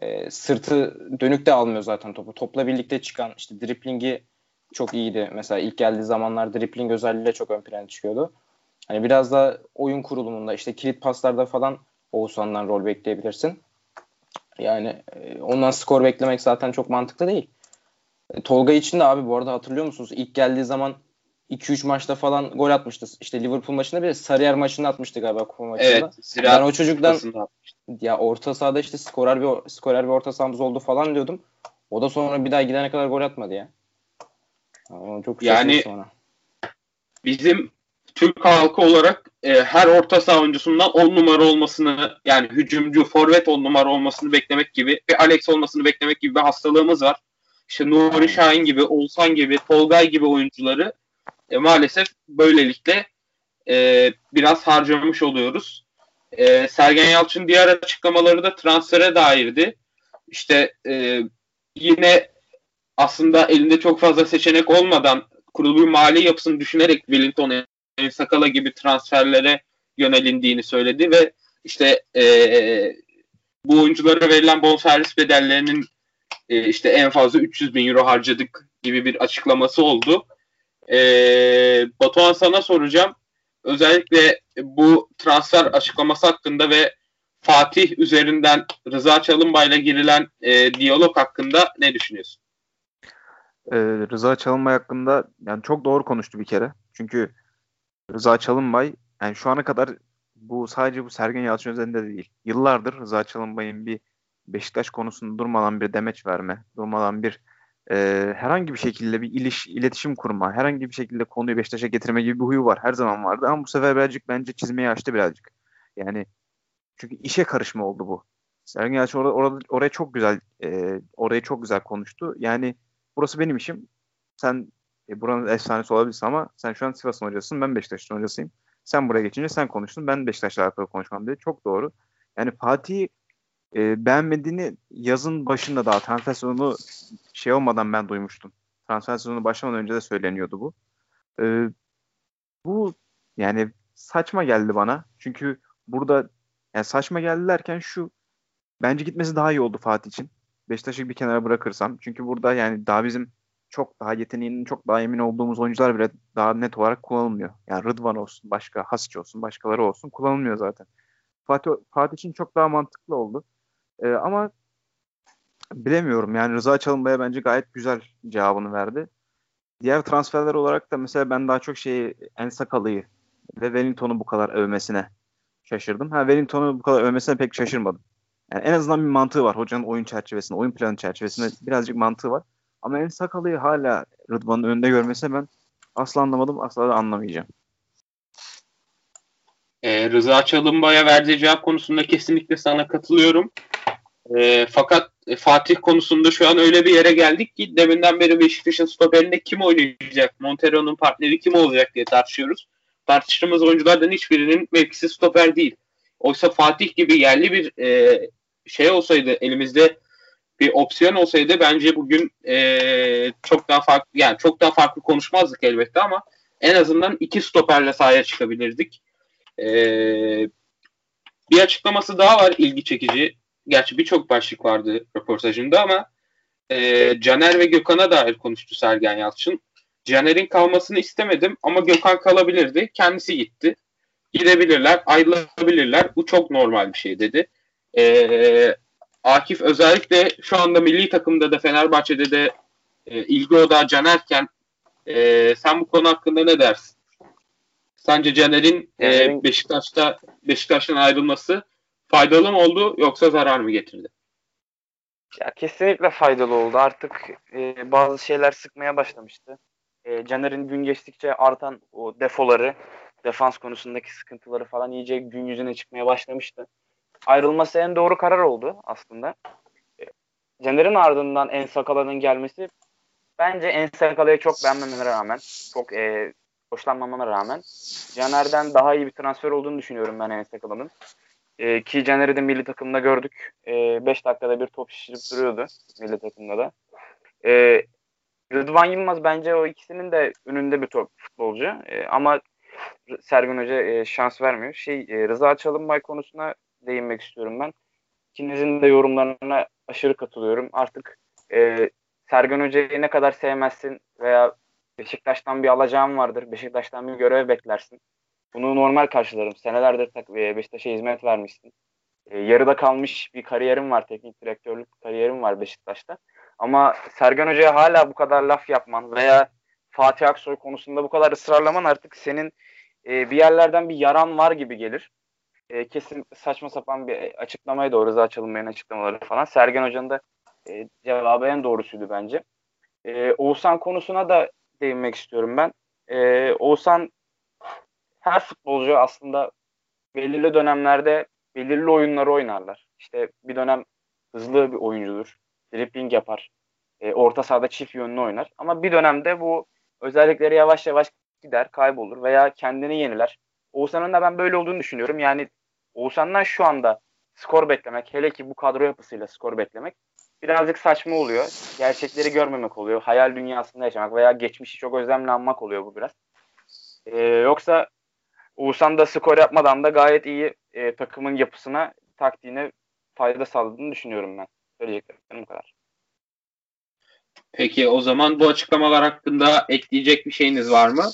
e, 0.00 0.30
sırtı 0.30 0.96
dönük 1.20 1.46
de 1.46 1.52
almıyor 1.52 1.82
zaten 1.82 2.12
topu. 2.12 2.34
Topla 2.34 2.66
birlikte 2.66 3.02
çıkan 3.02 3.32
işte 3.36 3.60
driplingi 3.60 4.24
çok 4.74 4.94
iyiydi. 4.94 5.30
Mesela 5.34 5.58
ilk 5.58 5.78
geldiği 5.78 6.02
zamanlar 6.02 6.54
dripling 6.54 6.92
özelliğiyle 6.92 7.32
çok 7.32 7.50
ön 7.50 7.60
plana 7.60 7.88
çıkıyordu. 7.88 8.32
Hani 8.88 9.04
biraz 9.04 9.32
da 9.32 9.58
oyun 9.74 10.02
kurulumunda 10.02 10.54
işte 10.54 10.74
kilit 10.74 11.00
paslarda 11.00 11.46
falan 11.46 11.78
Oğuzhan'dan 12.12 12.68
rol 12.68 12.84
bekleyebilirsin. 12.84 13.62
Yani 14.58 15.02
e, 15.12 15.42
ondan 15.42 15.70
skor 15.70 16.04
beklemek 16.04 16.40
zaten 16.40 16.72
çok 16.72 16.90
mantıklı 16.90 17.26
değil. 17.26 17.50
E, 18.34 18.40
Tolga 18.40 18.72
için 18.72 19.00
de 19.00 19.04
abi 19.04 19.26
bu 19.26 19.36
arada 19.36 19.52
hatırlıyor 19.52 19.86
musunuz? 19.86 20.10
İlk 20.12 20.34
geldiği 20.34 20.64
zaman 20.64 20.94
2-3 21.50 21.86
maçta 21.86 22.14
falan 22.14 22.50
gol 22.50 22.70
atmıştı. 22.70 23.06
İşte 23.20 23.40
Liverpool 23.40 23.76
maçında 23.76 24.02
bir 24.02 24.12
Sarıyer 24.12 24.54
maçında 24.54 24.88
atmıştı 24.88 25.20
galiba 25.20 25.44
kupa 25.48 25.64
maçında. 25.64 25.88
Evet. 25.88 26.12
Ben 26.42 26.62
o 26.62 26.72
çocuktan 26.72 27.18
ya 28.00 28.18
orta 28.18 28.54
sahada 28.54 28.80
işte 28.80 28.98
skorer 28.98 29.40
bir 29.40 29.68
skorer 29.68 30.04
bir 30.04 30.08
orta 30.08 30.32
sahamız 30.32 30.60
oldu 30.60 30.78
falan 30.78 31.14
diyordum. 31.14 31.42
O 31.90 32.02
da 32.02 32.08
sonra 32.08 32.44
bir 32.44 32.50
daha 32.50 32.62
gidene 32.62 32.90
kadar 32.90 33.06
gol 33.06 33.20
atmadı 33.20 33.54
ya. 33.54 33.68
Ama 34.90 35.22
çok 35.22 35.42
yani 35.42 35.82
sonra. 35.82 36.08
bizim 37.24 37.70
Türk 38.14 38.44
halkı 38.44 38.82
olarak 38.82 39.30
e, 39.42 39.62
her 39.62 39.86
orta 39.86 40.20
saha 40.20 40.40
oyuncusundan 40.40 40.90
10 40.90 41.16
numara 41.16 41.44
olmasını 41.44 42.18
yani 42.24 42.48
hücumcu, 42.48 43.04
forvet 43.04 43.48
10 43.48 43.64
numara 43.64 43.88
olmasını 43.88 44.32
beklemek 44.32 44.74
gibi 44.74 45.00
ve 45.10 45.18
Alex 45.18 45.48
olmasını 45.48 45.84
beklemek 45.84 46.20
gibi 46.20 46.34
bir 46.34 46.40
hastalığımız 46.40 47.02
var. 47.02 47.16
İşte 47.68 47.90
Nuri 47.90 48.28
Şahin 48.28 48.64
gibi, 48.64 48.82
Oğuzhan 48.82 49.34
gibi, 49.34 49.58
Tolgay 49.68 50.08
gibi 50.10 50.26
oyuncuları 50.26 50.92
e, 51.50 51.58
maalesef 51.58 52.06
böylelikle 52.28 53.06
e, 53.68 54.10
biraz 54.34 54.66
harcamış 54.66 55.22
oluyoruz. 55.22 55.84
E, 56.32 56.68
Sergen 56.68 57.08
Yalçın 57.08 57.48
diğer 57.48 57.68
açıklamaları 57.68 58.42
da 58.42 58.54
transfere 58.54 59.14
dairdi. 59.14 59.76
İşte 60.28 60.74
e, 60.86 61.22
yine 61.76 62.30
aslında 62.98 63.46
elinde 63.46 63.80
çok 63.80 64.00
fazla 64.00 64.26
seçenek 64.26 64.70
olmadan 64.70 65.24
kurulu 65.54 65.86
mali 65.86 66.24
yapısını 66.24 66.60
düşünerek 66.60 66.98
Wellington 67.06 67.64
Sakala 68.10 68.48
gibi 68.48 68.74
transferlere 68.74 69.62
yönelindiğini 69.98 70.62
söyledi 70.62 71.10
ve 71.10 71.32
işte 71.64 72.02
e, 72.16 72.22
bu 73.64 73.82
oyunculara 73.82 74.28
verilen 74.28 74.62
bonservis 74.62 75.16
bedellerinin 75.16 75.84
e, 76.48 76.68
işte 76.68 76.88
en 76.88 77.10
fazla 77.10 77.38
300 77.38 77.74
bin 77.74 77.88
euro 77.88 78.06
harcadık 78.06 78.68
gibi 78.82 79.04
bir 79.04 79.22
açıklaması 79.22 79.84
oldu. 79.84 80.26
E, 80.92 80.98
Batuhan 82.00 82.32
sana 82.32 82.62
soracağım. 82.62 83.14
Özellikle 83.64 84.40
bu 84.62 85.10
transfer 85.18 85.64
açıklaması 85.64 86.26
hakkında 86.26 86.70
ve 86.70 86.94
Fatih 87.40 87.98
üzerinden 87.98 88.66
Rıza 88.92 89.22
Çalınbay'la 89.22 89.76
girilen 89.76 90.28
e, 90.42 90.74
diyalog 90.74 91.16
hakkında 91.16 91.74
ne 91.78 91.94
düşünüyorsun? 91.94 92.42
Ee, 93.72 93.76
Rıza 94.12 94.36
Çalınbay 94.36 94.72
hakkında 94.72 95.24
yani 95.46 95.62
çok 95.62 95.84
doğru 95.84 96.04
konuştu 96.04 96.38
bir 96.38 96.44
kere. 96.44 96.72
Çünkü 96.92 97.32
Rıza 98.12 98.38
Çalınbay 98.38 98.94
yani 99.22 99.34
şu 99.34 99.50
ana 99.50 99.64
kadar 99.64 99.90
bu 100.36 100.66
sadece 100.66 101.04
bu 101.04 101.10
Sergen 101.10 101.40
Yalçın 101.40 101.70
üzerinde 101.70 102.02
de 102.02 102.08
değil. 102.08 102.30
Yıllardır 102.44 103.00
Rıza 103.00 103.24
Çalınbay'ın 103.24 103.86
bir 103.86 104.00
Beşiktaş 104.48 104.90
konusunda 104.90 105.38
durmadan 105.38 105.80
bir 105.80 105.92
demeç 105.92 106.26
verme, 106.26 106.64
durmadan 106.76 107.22
bir 107.22 107.40
e, 107.90 107.94
herhangi 108.36 108.72
bir 108.72 108.78
şekilde 108.78 109.22
bir 109.22 109.32
iliş, 109.32 109.66
iletişim 109.66 110.14
kurma, 110.14 110.52
herhangi 110.52 110.88
bir 110.88 110.94
şekilde 110.94 111.24
konuyu 111.24 111.56
Beşiktaş'a 111.56 111.86
getirme 111.86 112.22
gibi 112.22 112.40
bir 112.40 112.44
huyu 112.44 112.64
var. 112.64 112.78
Her 112.82 112.92
zaman 112.92 113.24
vardı 113.24 113.46
ama 113.48 113.62
bu 113.62 113.66
sefer 113.66 113.96
birazcık 113.96 114.28
bence 114.28 114.52
çizmeyi 114.52 114.88
açtı 114.88 115.14
birazcık. 115.14 115.50
Yani 115.96 116.26
çünkü 116.96 117.16
işe 117.16 117.44
karışma 117.44 117.84
oldu 117.86 118.06
bu. 118.08 118.24
Sergen 118.64 118.94
Yalçın 118.94 119.18
orada, 119.18 119.32
orada, 119.32 119.58
oraya 119.68 119.88
çok 119.88 120.14
güzel 120.14 120.40
e, 120.64 121.00
orayı 121.16 121.42
çok 121.42 121.62
güzel 121.62 121.80
konuştu. 121.80 122.34
Yani 122.38 122.74
burası 123.18 123.38
benim 123.38 123.56
işim. 123.56 123.88
Sen 124.36 124.72
e, 125.08 125.20
buranın 125.20 125.46
efsanesi 125.46 125.94
olabilirsin 125.94 126.26
ama 126.26 126.48
sen 126.56 126.72
şu 126.72 126.86
an 126.86 126.92
Sivas'ın 126.92 127.26
hocasısın. 127.26 127.60
Ben 127.60 127.76
Beşiktaş'ın 127.76 128.16
hocasıyım. 128.16 128.50
Sen 128.84 129.08
buraya 129.08 129.22
geçince 129.22 129.48
sen 129.48 129.68
konuştun. 129.68 130.06
Ben 130.06 130.26
Beşiktaş'la 130.26 130.62
alakalı 130.62 130.86
konuşmam 130.86 131.26
dedi. 131.26 131.38
Çok 131.38 131.64
doğru. 131.64 131.92
Yani 132.36 132.50
Fatih 132.50 133.08
e, 133.76 134.04
beğenmediğini 134.04 134.76
yazın 134.90 135.46
başında 135.46 135.86
daha 135.86 136.00
transfer 136.00 136.34
sezonu 136.34 136.76
şey 137.32 137.52
olmadan 137.52 137.92
ben 137.92 138.08
duymuştum. 138.08 138.52
Transfer 138.88 139.18
sezonu 139.18 139.44
başlamadan 139.44 139.82
önce 139.82 139.94
de 139.94 140.00
söyleniyordu 140.00 140.60
bu. 140.60 140.72
E, 141.42 141.68
bu 142.64 142.94
yani 143.36 143.72
saçma 143.94 144.44
geldi 144.44 144.74
bana. 144.74 145.04
Çünkü 145.18 145.60
burada 145.88 146.30
yani 146.74 146.84
saçma 146.84 147.20
geldi 147.20 147.48
derken 147.48 147.78
şu 147.78 148.10
bence 148.82 149.04
gitmesi 149.04 149.36
daha 149.36 149.52
iyi 149.52 149.60
oldu 149.60 149.78
Fatih 149.78 150.10
için. 150.10 150.30
Beşiktaş'ı 150.68 151.08
bir 151.08 151.14
kenara 151.14 151.44
bırakırsam. 151.44 151.96
Çünkü 152.00 152.26
burada 152.26 152.54
yani 152.54 152.86
daha 152.86 153.04
bizim 153.04 153.32
çok 153.70 154.00
daha 154.00 154.14
yeteneğinin 154.14 154.64
çok 154.64 154.88
daha 154.88 155.02
emin 155.02 155.18
olduğumuz 155.18 155.58
oyuncular 155.58 155.98
bile 155.98 156.10
daha 156.36 156.54
net 156.54 156.78
olarak 156.78 157.02
kullanılmıyor. 157.02 157.50
Yani 157.66 157.84
Rıdvan 157.84 158.16
olsun, 158.16 158.50
başka 158.50 158.84
Hasic 158.86 159.20
olsun, 159.20 159.42
başkaları 159.42 159.84
olsun 159.84 160.10
kullanılmıyor 160.10 160.56
zaten. 160.56 160.86
Fatih, 161.44 161.70
Fatih 161.90 162.14
için 162.14 162.32
çok 162.32 162.54
daha 162.54 162.68
mantıklı 162.68 163.16
oldu. 163.16 163.44
Ee, 163.98 164.08
ama 164.08 164.50
bilemiyorum 165.74 166.34
yani 166.34 166.54
Rıza 166.54 166.78
Çalınbay'a 166.78 167.20
bence 167.20 167.40
gayet 167.40 167.72
güzel 167.72 168.00
cevabını 168.28 168.72
verdi. 168.72 169.08
Diğer 169.82 170.02
transferler 170.02 170.54
olarak 170.54 170.92
da 170.92 170.96
mesela 170.96 171.30
ben 171.30 171.48
daha 171.48 171.58
çok 171.58 171.76
şeyi 171.76 172.14
En 172.36 172.48
Sakalı'yı 172.48 173.04
ve 173.60 173.66
Wellington'u 173.66 174.20
bu 174.20 174.24
kadar 174.24 174.48
övmesine 174.48 175.08
şaşırdım. 175.64 176.10
Ha 176.10 176.20
Wellington'u 176.20 176.78
bu 176.78 176.82
kadar 176.82 177.02
övmesine 177.02 177.36
pek 177.36 177.54
şaşırmadım. 177.54 178.00
Yani 178.52 178.64
en 178.64 178.72
azından 178.72 179.00
bir 179.00 179.10
mantığı 179.10 179.44
var. 179.44 179.56
Hocanın 179.56 179.84
oyun 179.84 180.04
çerçevesinde, 180.04 180.58
oyun 180.58 180.70
planı 180.70 180.96
çerçevesinde 180.96 181.48
birazcık 181.60 181.96
mantığı 181.96 182.30
var. 182.30 182.42
Ama 182.82 182.98
En 182.98 183.08
Sakalı'yı 183.08 183.56
hala 183.56 184.04
Rıdvan'ın 184.30 184.62
önünde 184.62 184.88
görmesine 184.88 185.34
ben 185.34 185.48
asla 185.94 186.20
anlamadım, 186.20 186.60
asla 186.60 186.88
da 186.88 186.94
anlamayacağım. 186.94 187.46
Ee, 189.82 190.10
Rıza 190.10 190.44
Çalınbay'a 190.44 191.06
verdiği 191.06 191.38
cevap 191.38 191.64
konusunda 191.64 192.02
kesinlikle 192.02 192.56
sana 192.56 192.88
katılıyorum. 192.88 193.50
E, 194.36 194.66
fakat 194.70 195.10
e, 195.26 195.36
Fatih 195.36 195.76
konusunda 195.82 196.30
şu 196.30 196.48
an 196.48 196.58
öyle 196.58 196.84
bir 196.84 196.94
yere 196.94 197.12
geldik 197.12 197.56
ki 197.56 197.76
deminden 197.76 198.20
beri 198.20 198.40
Beşiktaş'ın 198.40 198.86
stoperinde 198.86 199.40
kim 199.40 199.62
oynayacak, 199.62 200.40
Montero'nun 200.40 200.96
partneri 200.96 201.40
kim 201.40 201.54
olacak 201.54 201.94
diye 201.94 202.04
tartışıyoruz. 202.04 202.68
Tartıştığımız 203.06 203.62
oyunculardan 203.62 204.10
hiçbirinin 204.10 204.68
mevkisi 204.72 205.08
stoper 205.08 205.56
değil. 205.56 205.76
Oysa 206.20 206.50
Fatih 206.50 206.96
gibi 206.96 207.18
yerli 207.18 207.52
bir 207.52 207.82
e, 207.82 208.20
şey 208.68 208.90
olsaydı 208.90 209.30
elimizde 209.30 209.98
bir 210.60 210.70
opsiyon 210.74 211.14
olsaydı 211.14 211.60
bence 211.60 211.96
bugün 211.96 212.30
e, 212.48 213.32
çok 213.42 213.68
daha 213.68 213.80
farklı 213.80 214.10
yani 214.14 214.38
çok 214.38 214.60
daha 214.60 214.70
farklı 214.70 215.02
konuşmazdık 215.02 215.64
elbette 215.64 216.00
ama 216.00 216.22
en 216.60 216.74
azından 216.74 217.16
iki 217.20 217.40
stoperle 217.40 217.92
sahaya 217.92 218.24
çıkabilirdik. 218.24 219.02
E, 219.58 219.68
bir 221.50 221.60
açıklaması 221.60 222.18
daha 222.18 222.36
var 222.36 222.54
ilgi 222.58 222.84
çekici. 222.84 223.34
Gerçi 223.68 223.98
birçok 223.98 224.30
başlık 224.30 224.64
vardı 224.64 225.06
röportajında 225.16 225.82
ama 225.82 226.06
e, 226.70 227.20
Caner 227.20 227.58
ve 227.58 227.66
Gökhan'a 227.66 228.10
dair 228.10 228.34
konuştu 228.34 228.74
Sergen 228.74 229.16
Yalçın. 229.16 229.60
Caner'in 230.04 230.46
kalmasını 230.46 230.98
istemedim 230.98 231.56
ama 231.62 231.80
Gökhan 231.80 232.20
kalabilirdi. 232.20 232.90
Kendisi 232.94 233.36
gitti. 233.36 233.76
Gidebilirler, 234.32 235.02
ayrılabilirler. 235.06 236.16
Bu 236.16 236.26
çok 236.26 236.50
normal 236.50 236.92
bir 236.92 236.98
şey 236.98 237.18
dedi. 237.18 237.46
E, 237.96 238.76
Akif 239.24 239.60
özellikle 239.60 240.28
şu 240.42 240.58
anda 240.58 240.80
milli 240.80 241.08
takımda 241.08 241.52
da 241.52 241.58
Fenerbahçe'de 241.58 242.30
de 242.30 242.50
e, 243.06 243.24
ilgi 243.24 243.56
odağı 243.56 243.86
Caner'ken 243.86 244.48
e, 245.06 245.54
sen 245.54 245.80
bu 245.80 245.88
konu 245.88 246.08
hakkında 246.08 246.44
ne 246.44 246.58
dersin? 246.58 246.98
Sence 247.96 248.34
Caner'in 248.34 248.92
e, 249.00 249.42
Beşiktaş'ta 249.44 250.18
Beşiktaş'tan 250.42 250.96
ayrılması 250.96 251.62
faydalı 252.08 252.52
mı 252.52 252.58
oldu 252.58 252.94
yoksa 252.98 253.30
zarar 253.30 253.60
mı 253.60 253.70
getirdi? 253.70 254.08
Ya 255.40 255.50
kesinlikle 255.56 256.10
faydalı 256.10 256.54
oldu. 256.54 256.78
Artık 256.78 257.30
e, 257.52 257.92
bazı 257.92 258.24
şeyler 258.24 258.52
sıkmaya 258.52 258.96
başlamıştı. 258.96 259.58
E, 260.04 260.24
Caner'in 260.24 260.68
gün 260.68 260.82
geçtikçe 260.82 261.34
artan 261.34 261.80
o 261.92 262.20
defoları, 262.20 262.74
defans 263.24 263.58
konusundaki 263.58 264.14
sıkıntıları 264.14 264.64
falan 264.64 264.92
iyice 264.92 265.18
gün 265.18 265.46
yüzüne 265.46 265.74
çıkmaya 265.74 266.06
başlamıştı. 266.06 266.66
Ayrılması 267.26 267.78
en 267.78 267.96
doğru 267.96 268.16
karar 268.16 268.38
oldu 268.38 268.76
aslında. 268.84 269.34
E, 270.00 270.04
Caner'in 270.62 270.94
ardından 270.94 271.48
En 271.48 271.66
Sakala'nın 271.66 272.14
gelmesi 272.14 272.68
bence 273.38 273.68
En 273.68 273.86
Sakala'yı 273.86 274.38
çok 274.38 274.54
beğenmemene 274.64 275.04
rağmen, 275.04 275.38
çok 275.74 275.92
e, 275.92 276.32
hoşlanmamama 276.70 277.26
rağmen 277.26 277.60
Caner'den 278.14 278.74
daha 278.74 278.94
iyi 278.94 279.06
bir 279.06 279.10
transfer 279.10 279.50
olduğunu 279.50 279.78
düşünüyorum 279.78 280.18
ben 280.20 280.30
En 280.30 280.42
Sakala'nın. 280.42 280.90
E, 281.58 281.82
ki 281.82 282.04
Caner'i 282.04 282.36
de 282.36 282.40
milli 282.40 282.64
takımda 282.64 282.98
gördük. 282.98 283.52
5 283.66 283.72
e, 283.72 284.24
dakikada 284.24 284.60
bir 284.60 284.66
top 284.66 284.90
şişirip 284.90 285.20
duruyordu 285.32 285.66
milli 286.00 286.18
takımda 286.18 286.58
da. 286.58 286.72
E, 287.44 287.82
Rıdvan 288.52 288.84
Yılmaz 288.84 289.24
bence 289.24 289.54
o 289.54 289.66
ikisinin 289.66 290.12
de 290.12 290.32
önünde 290.46 290.82
bir 290.82 290.86
top 290.86 291.10
futbolcu. 291.16 291.64
E, 291.86 292.06
ama 292.06 292.40
Sergen 293.20 293.58
Hoca 293.58 293.82
e, 293.82 294.04
şans 294.04 294.42
vermiyor. 294.42 294.74
Şey 294.74 295.06
e, 295.08 295.28
Rıza 295.28 295.56
Çalınbay 295.56 296.00
konusuna 296.00 296.54
değinmek 296.88 297.20
istiyorum 297.20 297.60
ben. 297.60 297.72
İkinizin 298.34 298.82
de 298.82 298.86
yorumlarına 298.86 299.66
aşırı 299.88 300.16
katılıyorum. 300.16 300.68
Artık 300.72 301.18
e, 301.52 301.90
Sergen 302.30 302.60
Hoca'yı 302.60 303.00
ne 303.00 303.10
kadar 303.10 303.32
sevmezsin 303.32 304.00
veya 304.20 304.54
Beşiktaş'tan 304.98 305.62
bir 305.62 305.68
alacağım 305.68 306.18
vardır. 306.18 306.52
Beşiktaş'tan 306.52 307.08
bir 307.08 307.14
görev 307.14 307.48
beklersin. 307.48 308.00
Bunu 308.54 308.76
normal 308.76 309.06
karşılarım. 309.06 309.56
Senelerdir 309.56 310.36
e, 310.36 310.56
Beşiktaş'a 310.56 310.90
hizmet 310.90 311.24
vermişsin. 311.24 311.72
E, 312.30 312.38
yarıda 312.38 312.76
kalmış 312.76 313.34
bir 313.34 313.42
kariyerim 313.42 313.90
var. 313.90 314.06
Teknik 314.06 314.42
direktörlük 314.42 315.00
kariyerim 315.02 315.42
var 315.42 315.60
Beşiktaş'ta. 315.60 316.18
Ama 316.58 316.94
Sergen 317.10 317.46
Hoca'ya 317.46 317.74
hala 317.74 318.10
bu 318.10 318.14
kadar 318.14 318.42
laf 318.42 318.68
yapman 318.68 319.12
veya 319.12 319.48
Fatih 319.90 320.28
Aksoy 320.28 320.56
konusunda 320.56 321.04
bu 321.04 321.08
kadar 321.08 321.32
ısrarlaman 321.32 321.84
artık 321.84 322.16
senin 322.16 322.52
e, 323.06 323.30
bir 323.30 323.36
yerlerden 323.36 323.88
bir 323.88 323.96
yaran 323.96 324.38
var 324.38 324.52
gibi 324.52 324.76
gelir. 324.76 325.10
E, 325.70 325.88
kesin 325.88 326.24
saçma 326.34 326.70
sapan 326.70 327.08
bir 327.08 327.34
açıklamaya 327.34 327.92
doğru 327.92 328.06
Rıza 328.06 328.28
Çalınmay'ın 328.28 328.66
açıklamaları 328.66 329.18
falan. 329.18 329.44
Sergen 329.44 329.82
Hoca'nın 329.82 330.10
da 330.10 330.20
e, 330.68 330.88
cevabı 331.04 331.46
en 331.46 331.64
doğrusuydu 331.64 332.10
bence. 332.10 332.42
E, 333.04 333.32
Oğuzhan 333.32 333.78
konusuna 333.78 334.28
da 334.28 334.50
değinmek 334.80 335.14
istiyorum 335.14 335.56
ben. 335.56 335.72
E, 336.08 336.52
Oğuzhan 336.52 337.10
her 338.20 338.40
futbolcu 338.40 338.98
aslında 338.98 339.50
belirli 340.16 340.54
dönemlerde 340.54 341.26
belirli 341.54 341.90
oyunları 341.90 342.32
oynarlar. 342.32 342.86
İşte 342.98 343.28
bir 343.44 343.56
dönem 343.56 343.84
hızlı 344.34 344.72
bir 344.72 344.76
oyuncudur. 344.76 345.36
Dribbling 345.74 346.12
yapar. 346.12 346.48
E, 347.00 347.14
orta 347.14 347.42
sahada 347.42 347.68
çift 347.68 347.94
yönlü 347.94 348.20
oynar. 348.20 348.50
Ama 348.58 348.82
bir 348.82 348.92
dönemde 348.92 349.40
bu 349.40 349.66
özellikleri 350.00 350.54
yavaş 350.54 350.86
yavaş 350.86 351.10
gider, 351.42 351.70
kaybolur 351.70 352.22
veya 352.22 352.50
kendini 352.50 353.00
yeniler. 353.00 353.38
Oğuzhan'ın 353.72 354.12
da 354.12 354.22
ben 354.22 354.38
böyle 354.38 354.56
olduğunu 354.56 354.78
düşünüyorum. 354.78 355.18
Yani 355.18 355.48
Oğuzhan'dan 355.98 356.42
şu 356.42 356.64
anda 356.64 357.00
skor 357.34 357.68
beklemek, 357.68 358.14
hele 358.14 358.30
ki 358.30 358.50
bu 358.50 358.54
kadro 358.54 358.84
yapısıyla 358.84 359.26
skor 359.26 359.58
beklemek 359.58 359.94
birazcık 360.42 360.78
saçma 360.78 361.16
oluyor. 361.16 361.48
Gerçekleri 361.78 362.30
görmemek 362.30 362.78
oluyor. 362.78 363.02
Hayal 363.02 363.36
dünyasında 363.36 363.84
yaşamak 363.84 364.14
veya 364.14 364.32
geçmişi 364.32 364.78
çok 364.78 364.94
özlemle 364.94 365.30
anmak 365.30 365.62
oluyor 365.62 365.84
bu 365.84 365.96
biraz. 365.96 366.10
Ee, 367.06 367.18
yoksa 367.20 367.88
Oğuzhan 368.56 368.98
da 368.98 369.06
skor 369.06 369.38
yapmadan 369.38 369.84
da 369.84 369.88
gayet 369.88 370.26
iyi 370.26 370.54
e, 370.72 370.94
takımın 370.94 371.36
yapısına, 371.36 371.92
taktiğine 372.16 372.72
fayda 373.14 373.46
sağladığını 373.46 373.92
düşünüyorum 373.92 374.38
ben. 374.38 374.46
Söyleyeceklerim 374.80 375.42
bu 375.42 375.46
kadar. 375.46 375.74
Peki 377.52 377.88
o 377.88 378.00
zaman 378.00 378.40
bu 378.40 378.48
açıklamalar 378.48 379.02
hakkında 379.02 379.66
ekleyecek 379.68 380.26
bir 380.26 380.30
şeyiniz 380.30 380.70
var 380.70 380.88
mı? 380.88 381.04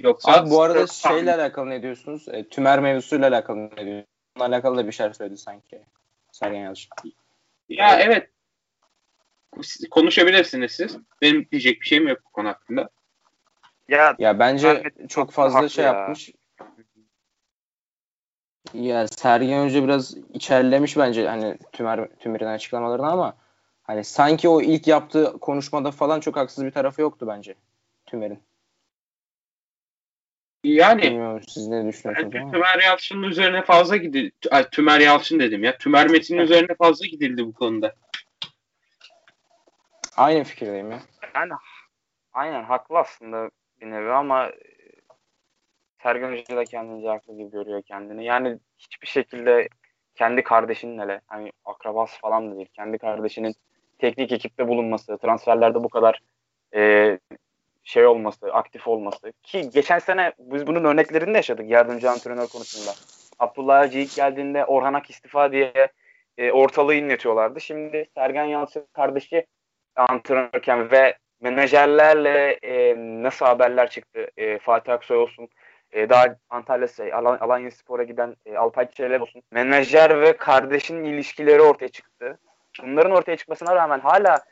Yoksa 0.00 0.32
Abi 0.32 0.50
bu 0.50 0.62
arada 0.62 0.86
şeyle 0.86 1.34
alakalı 1.34 1.70
ne 1.70 1.82
diyorsunuz? 1.82 2.28
E, 2.28 2.48
tümer 2.48 2.80
mevzusuyla 2.80 3.28
alakalı 3.28 3.58
ne 3.58 3.84
diyorsunuz? 3.84 4.06
Bununla 4.36 4.48
alakalı 4.48 4.76
da 4.76 4.86
bir 4.86 4.92
şey 4.92 5.14
söyledi 5.14 5.36
sanki. 5.36 5.82
Sergen 6.32 6.60
Yalçın. 6.60 6.90
Ya 7.68 8.00
evet. 8.00 8.30
Konuşabilirsiniz 9.90 10.72
siz. 10.72 10.96
Benim 11.22 11.46
diyecek 11.50 11.80
bir 11.80 11.86
şeyim 11.86 12.08
yok 12.08 12.18
bu 12.24 12.30
konu 12.32 12.48
hakkında. 12.48 12.88
Ya, 13.88 14.16
ya 14.18 14.38
bence 14.38 14.92
çok 15.08 15.30
fazla 15.30 15.68
şey 15.68 15.84
ya. 15.84 15.92
yapmış. 15.92 16.30
Ya 18.74 19.08
Sergen 19.08 19.64
Hoca 19.64 19.84
biraz 19.84 20.16
içerlemiş 20.34 20.96
bence 20.96 21.28
hani 21.28 21.58
Tümer 21.72 22.08
Tümer'in 22.18 22.46
açıklamalarını 22.46 23.10
ama 23.10 23.36
hani 23.82 24.04
sanki 24.04 24.48
o 24.48 24.60
ilk 24.60 24.86
yaptığı 24.86 25.38
konuşmada 25.38 25.90
falan 25.90 26.20
çok 26.20 26.36
haksız 26.36 26.64
bir 26.64 26.70
tarafı 26.70 27.00
yoktu 27.00 27.26
bence 27.28 27.54
Tümer'in. 28.06 28.42
Yani 30.64 31.02
Bilmiyorum, 31.02 31.42
siz 31.48 31.68
ne 31.68 31.88
düşünüyorsunuz? 31.88 32.34
Yani, 32.34 32.52
Tümer 32.52 32.78
Yalçın'ın 32.82 33.22
üzerine 33.22 33.62
fazla 33.62 33.96
gidildi. 33.96 34.32
Ay, 34.50 34.68
Tümer 34.70 35.00
Yalçın 35.00 35.40
dedim 35.40 35.64
ya. 35.64 35.78
Tümer 35.78 36.08
Metin'in 36.08 36.38
üzerine 36.38 36.74
fazla 36.74 37.06
gidildi 37.06 37.46
bu 37.46 37.52
konuda. 37.52 37.94
Aynı 40.16 40.44
fikirdeyim 40.44 40.90
ya. 40.90 41.00
Yani 41.34 41.52
aynen 42.32 42.64
haklı 42.64 42.98
aslında 42.98 43.50
bir 43.80 43.90
nevi 43.90 44.10
ama 44.10 44.50
Sergen 46.02 46.32
Hoca 46.32 46.56
da 46.56 46.64
kendince 46.64 47.08
haklı 47.08 47.36
gibi 47.36 47.50
görüyor 47.50 47.82
kendini. 47.82 48.24
Yani 48.24 48.58
hiçbir 48.78 49.06
şekilde 49.06 49.68
kendi 50.14 50.42
kardeşinin 50.42 50.98
hele 50.98 51.20
hani 51.26 51.52
akrabası 51.64 52.20
falan 52.20 52.50
da 52.50 52.56
değil. 52.56 52.68
Kendi 52.72 52.98
kardeşinin 52.98 53.54
teknik 53.98 54.32
ekipte 54.32 54.68
bulunması, 54.68 55.18
transferlerde 55.18 55.84
bu 55.84 55.88
kadar 55.88 56.20
e, 56.74 57.18
şey 57.84 58.06
olması, 58.06 58.52
aktif 58.52 58.88
olması. 58.88 59.32
Ki 59.42 59.70
geçen 59.70 59.98
sene 59.98 60.32
biz 60.38 60.66
bunun 60.66 60.84
örneklerini 60.84 61.34
de 61.34 61.38
yaşadık 61.38 61.70
yardımcı 61.70 62.10
antrenör 62.10 62.46
konusunda. 62.46 62.90
Abdullah 63.38 63.92
ilk 63.92 64.16
geldiğinde 64.16 64.64
Orhan 64.64 64.94
Ak 64.94 65.10
istifa 65.10 65.52
diye 65.52 65.72
e, 66.38 66.52
ortalığı 66.52 66.94
inletiyorlardı. 66.94 67.60
Şimdi 67.60 68.06
Sergen 68.14 68.44
Yalçın 68.44 68.86
kardeşi 68.92 69.46
antrenörken 69.96 70.90
ve 70.90 71.16
menajerlerle 71.40 72.58
e, 72.62 72.94
nasıl 72.96 73.46
haberler 73.46 73.90
çıktı? 73.90 74.30
E, 74.36 74.58
Fatih 74.58 74.92
Aksoy 74.92 75.16
olsun, 75.16 75.48
e, 75.92 76.08
daha 76.08 76.36
Antalya 76.50 76.88
şey, 76.88 77.14
Al 77.14 77.24
Alanya 77.26 77.70
Spor'a 77.70 78.02
giden 78.02 78.36
e, 78.46 78.56
Alpay 78.56 78.90
Çelebi 78.90 79.22
olsun. 79.22 79.42
Menajer 79.52 80.20
ve 80.20 80.36
kardeşinin 80.36 81.04
ilişkileri 81.04 81.62
ortaya 81.62 81.88
çıktı. 81.88 82.38
Bunların 82.82 83.12
ortaya 83.12 83.36
çıkmasına 83.36 83.76
rağmen 83.76 84.00
hala 84.00 84.44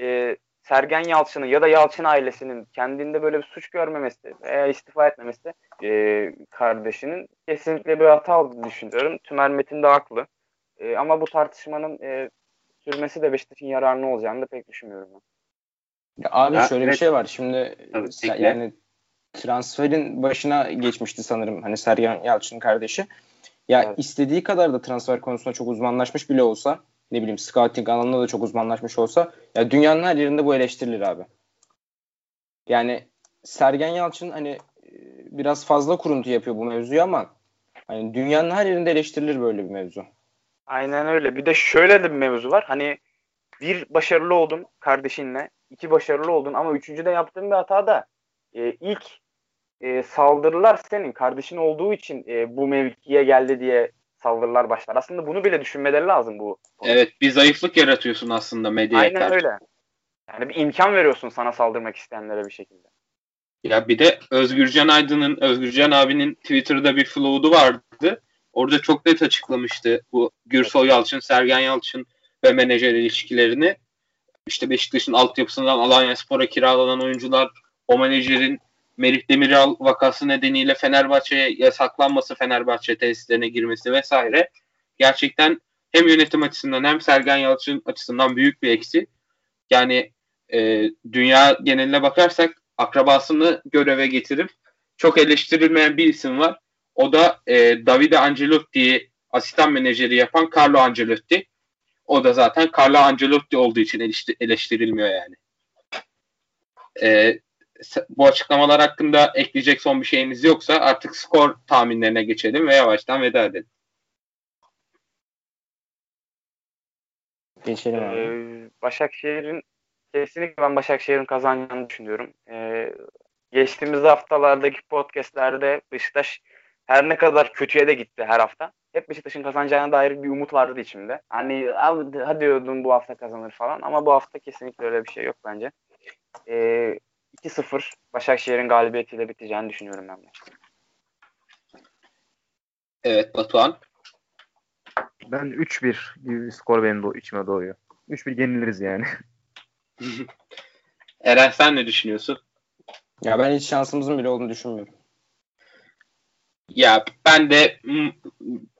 e, 0.00 0.36
Sergen 0.68 1.02
Yalçın'ın 1.02 1.46
ya 1.46 1.62
da 1.62 1.68
Yalçın 1.68 2.04
ailesinin 2.04 2.64
kendinde 2.64 3.22
böyle 3.22 3.38
bir 3.38 3.42
suç 3.42 3.68
görmemesi 3.68 4.34
veya 4.42 4.66
istifa 4.66 5.06
etmemesi 5.08 5.52
e, 5.84 6.32
kardeşinin 6.50 7.28
kesinlikle 7.48 8.00
bir 8.00 8.04
hata 8.04 8.40
olduğunu 8.40 8.64
düşünüyorum. 8.64 9.18
Tümer 9.24 9.50
Metin 9.50 9.82
de 9.82 9.86
haklı. 9.86 10.26
E, 10.78 10.96
ama 10.96 11.20
bu 11.20 11.24
tartışmanın 11.24 11.98
e, 12.02 12.30
sürmesi 12.84 13.22
de 13.22 13.32
Beşiktaş'ın 13.32 13.66
yararına 13.66 14.06
olacağını 14.06 14.42
da 14.42 14.46
pek 14.46 14.68
düşünmüyorum. 14.68 15.08
Ben. 15.12 15.20
Ya 16.22 16.28
abi 16.32 16.56
ha, 16.56 16.68
şöyle 16.68 16.84
evet. 16.84 16.92
bir 16.92 16.98
şey 16.98 17.12
var. 17.12 17.24
Şimdi 17.24 17.76
Tabii, 17.92 18.12
sen, 18.12 18.36
yani 18.36 18.72
transferin 19.32 20.22
başına 20.22 20.72
geçmişti 20.72 21.22
sanırım 21.22 21.62
hani 21.62 21.76
Sergen 21.76 22.22
Yalçın 22.24 22.58
kardeşi. 22.58 23.06
Ya 23.68 23.82
evet. 23.82 23.98
istediği 23.98 24.42
kadar 24.42 24.72
da 24.72 24.82
transfer 24.82 25.20
konusunda 25.20 25.52
çok 25.52 25.68
uzmanlaşmış 25.68 26.30
bile 26.30 26.42
olsa 26.42 26.80
ne 27.10 27.22
bileyim 27.22 27.38
scouting 27.38 27.88
alanında 27.88 28.20
da 28.20 28.26
çok 28.26 28.42
uzmanlaşmış 28.42 28.98
olsa 28.98 29.32
ya 29.54 29.70
dünyanın 29.70 30.02
her 30.02 30.16
yerinde 30.16 30.44
bu 30.44 30.54
eleştirilir 30.54 31.00
abi. 31.00 31.22
Yani 32.68 33.08
Sergen 33.44 33.88
Yalçın 33.88 34.30
hani 34.30 34.48
e, 34.48 34.90
biraz 35.30 35.66
fazla 35.66 35.96
kuruntu 35.96 36.30
yapıyor 36.30 36.56
bu 36.56 36.64
mevzuyu 36.64 37.02
ama 37.02 37.30
hani 37.86 38.14
dünyanın 38.14 38.50
her 38.50 38.66
yerinde 38.66 38.90
eleştirilir 38.90 39.40
böyle 39.40 39.64
bir 39.64 39.70
mevzu. 39.70 40.04
Aynen 40.66 41.06
öyle. 41.06 41.36
Bir 41.36 41.46
de 41.46 41.54
şöyle 41.54 42.02
de 42.02 42.10
bir 42.10 42.16
mevzu 42.16 42.50
var. 42.50 42.64
Hani 42.64 42.98
bir 43.60 43.94
başarılı 43.94 44.34
oldun 44.34 44.66
kardeşinle, 44.80 45.50
iki 45.70 45.90
başarılı 45.90 46.32
oldun 46.32 46.54
ama 46.54 46.72
üçüncüde 46.72 47.10
yaptığın 47.10 47.50
bir 47.50 47.56
hata 47.56 47.86
da 47.86 48.06
e, 48.54 48.70
ilk 48.70 49.04
e, 49.80 50.02
saldırılar 50.02 50.80
senin 50.90 51.12
kardeşin 51.12 51.56
olduğu 51.56 51.92
için 51.92 52.24
e, 52.28 52.56
bu 52.56 52.66
mevkiye 52.66 53.24
geldi 53.24 53.60
diye 53.60 53.92
saldırılar 54.22 54.70
başlar. 54.70 54.96
Aslında 54.96 55.26
bunu 55.26 55.44
bile 55.44 55.60
düşünmeleri 55.60 56.06
lazım 56.06 56.38
bu. 56.38 56.58
Evet 56.84 57.20
bir 57.20 57.30
zayıflık 57.30 57.76
yaratıyorsun 57.76 58.30
aslında 58.30 58.70
medyaya 58.70 59.04
Aynen 59.04 59.20
karşı. 59.20 59.34
öyle. 59.34 59.58
Yani 60.32 60.48
bir 60.48 60.54
imkan 60.54 60.94
veriyorsun 60.94 61.28
sana 61.28 61.52
saldırmak 61.52 61.96
isteyenlere 61.96 62.44
bir 62.44 62.50
şekilde. 62.50 62.88
Ya 63.64 63.88
bir 63.88 63.98
de 63.98 64.18
Özgürcan 64.30 64.88
Aydın'ın, 64.88 65.36
Özgürcan 65.40 65.90
abinin 65.90 66.34
Twitter'da 66.34 66.96
bir 66.96 67.04
flood'u 67.04 67.50
vardı. 67.50 68.22
Orada 68.52 68.82
çok 68.82 69.06
net 69.06 69.22
açıklamıştı 69.22 70.02
bu 70.12 70.30
Gürsol 70.46 70.86
Yalçın, 70.86 71.20
Sergen 71.20 71.58
Yalçın 71.58 72.06
ve 72.44 72.52
menajer 72.52 72.94
ilişkilerini. 72.94 73.76
İşte 74.46 74.70
Beşiktaş'ın 74.70 75.12
altyapısından 75.12 75.78
Alanya 75.78 76.16
Spor'a 76.16 76.46
kiralanan 76.46 77.02
oyuncular 77.02 77.50
o 77.88 77.98
menajerin 77.98 78.58
Merih 78.96 79.28
Demiral 79.30 79.76
vakası 79.80 80.28
nedeniyle 80.28 80.74
Fenerbahçe'ye 80.74 81.54
yasaklanması, 81.58 82.34
Fenerbahçe 82.34 82.98
tesislerine 82.98 83.48
girmesi 83.48 83.92
vesaire 83.92 84.50
gerçekten 84.98 85.60
hem 85.92 86.08
yönetim 86.08 86.42
açısından 86.42 86.84
hem 86.84 87.00
Sergen 87.00 87.36
Yalçın 87.36 87.82
açısından 87.84 88.36
büyük 88.36 88.62
bir 88.62 88.70
eksi. 88.70 89.06
Yani 89.70 90.12
e, 90.52 90.90
dünya 91.12 91.58
geneline 91.62 92.02
bakarsak 92.02 92.62
akrabasını 92.78 93.62
göreve 93.64 94.06
getirip 94.06 94.50
çok 94.96 95.18
eleştirilmeyen 95.18 95.96
bir 95.96 96.04
isim 96.04 96.38
var. 96.38 96.58
O 96.94 97.12
da 97.12 97.40
e, 97.46 97.86
Davide 97.86 98.18
Ancelotti'yi 98.18 99.10
asistan 99.30 99.72
menajeri 99.72 100.16
yapan 100.16 100.50
Carlo 100.56 100.78
Ancelotti. 100.78 101.46
O 102.04 102.24
da 102.24 102.32
zaten 102.32 102.70
Carlo 102.78 102.98
Ancelotti 102.98 103.56
olduğu 103.56 103.80
için 103.80 104.12
eleştirilmiyor 104.40 105.08
yani. 105.08 105.34
E, 107.02 107.38
bu 108.08 108.26
açıklamalar 108.26 108.80
hakkında 108.80 109.32
ekleyecek 109.34 109.80
son 109.80 110.00
bir 110.00 110.06
şeyiniz 110.06 110.44
yoksa 110.44 110.74
artık 110.74 111.16
skor 111.16 111.54
tahminlerine 111.66 112.24
geçelim 112.24 112.68
ve 112.68 112.74
yavaştan 112.74 113.22
veda 113.22 113.44
edelim. 113.44 113.66
Geçelim 117.66 118.02
abi. 118.02 118.16
Ee, 118.16 118.70
Başakşehir'in 118.82 119.62
kesinlikle 120.14 120.62
ben 120.62 120.76
Başakşehir'in 120.76 121.24
kazanacağını 121.24 121.90
düşünüyorum. 121.90 122.32
Ee, 122.50 122.94
geçtiğimiz 123.52 124.02
haftalardaki 124.02 124.82
podcastlerde 124.82 125.80
Beşiktaş 125.92 126.42
her 126.86 127.08
ne 127.08 127.16
kadar 127.16 127.52
kötüye 127.52 127.86
de 127.86 127.94
gitti 127.94 128.24
her 128.24 128.40
hafta. 128.40 128.72
Hep 128.92 129.08
Beşiktaş'ın 129.08 129.42
kazanacağına 129.42 129.92
dair 129.92 130.22
bir 130.22 130.28
umut 130.28 130.52
vardı 130.52 130.80
içimde. 130.80 131.22
Hani 131.28 131.70
hadi 131.74 132.40
diyordum 132.40 132.84
bu 132.84 132.92
hafta 132.92 133.14
kazanır 133.14 133.50
falan 133.50 133.80
ama 133.82 134.06
bu 134.06 134.12
hafta 134.12 134.38
kesinlikle 134.38 134.84
öyle 134.84 135.04
bir 135.04 135.12
şey 135.12 135.24
yok 135.24 135.36
bence. 135.44 135.70
Ee, 136.48 136.98
2-0 137.44 137.92
Başakşehir'in 138.12 138.68
galibiyetiyle 138.68 139.28
biteceğini 139.28 139.68
düşünüyorum 139.68 140.08
ben 140.08 140.24
maçta. 140.24 140.52
Evet 143.04 143.34
Batuhan. 143.34 143.78
Ben 145.26 145.46
3-1 145.46 146.22
gibi 146.22 146.46
bir 146.46 146.50
skor 146.50 146.82
benim 146.82 147.02
de 147.02 147.18
içime 147.18 147.46
doğuyor. 147.46 147.74
3-1 148.08 148.40
yeniliriz 148.40 148.80
yani. 148.80 149.04
Eren 151.20 151.50
sen 151.50 151.76
ne 151.76 151.86
düşünüyorsun? 151.86 152.38
Ya 153.24 153.38
ben 153.38 153.56
hiç 153.56 153.68
şansımızın 153.68 154.18
bile 154.18 154.28
olduğunu 154.28 154.48
düşünmüyorum. 154.48 154.94
Ya 156.68 157.04
ben 157.26 157.50
de 157.50 157.80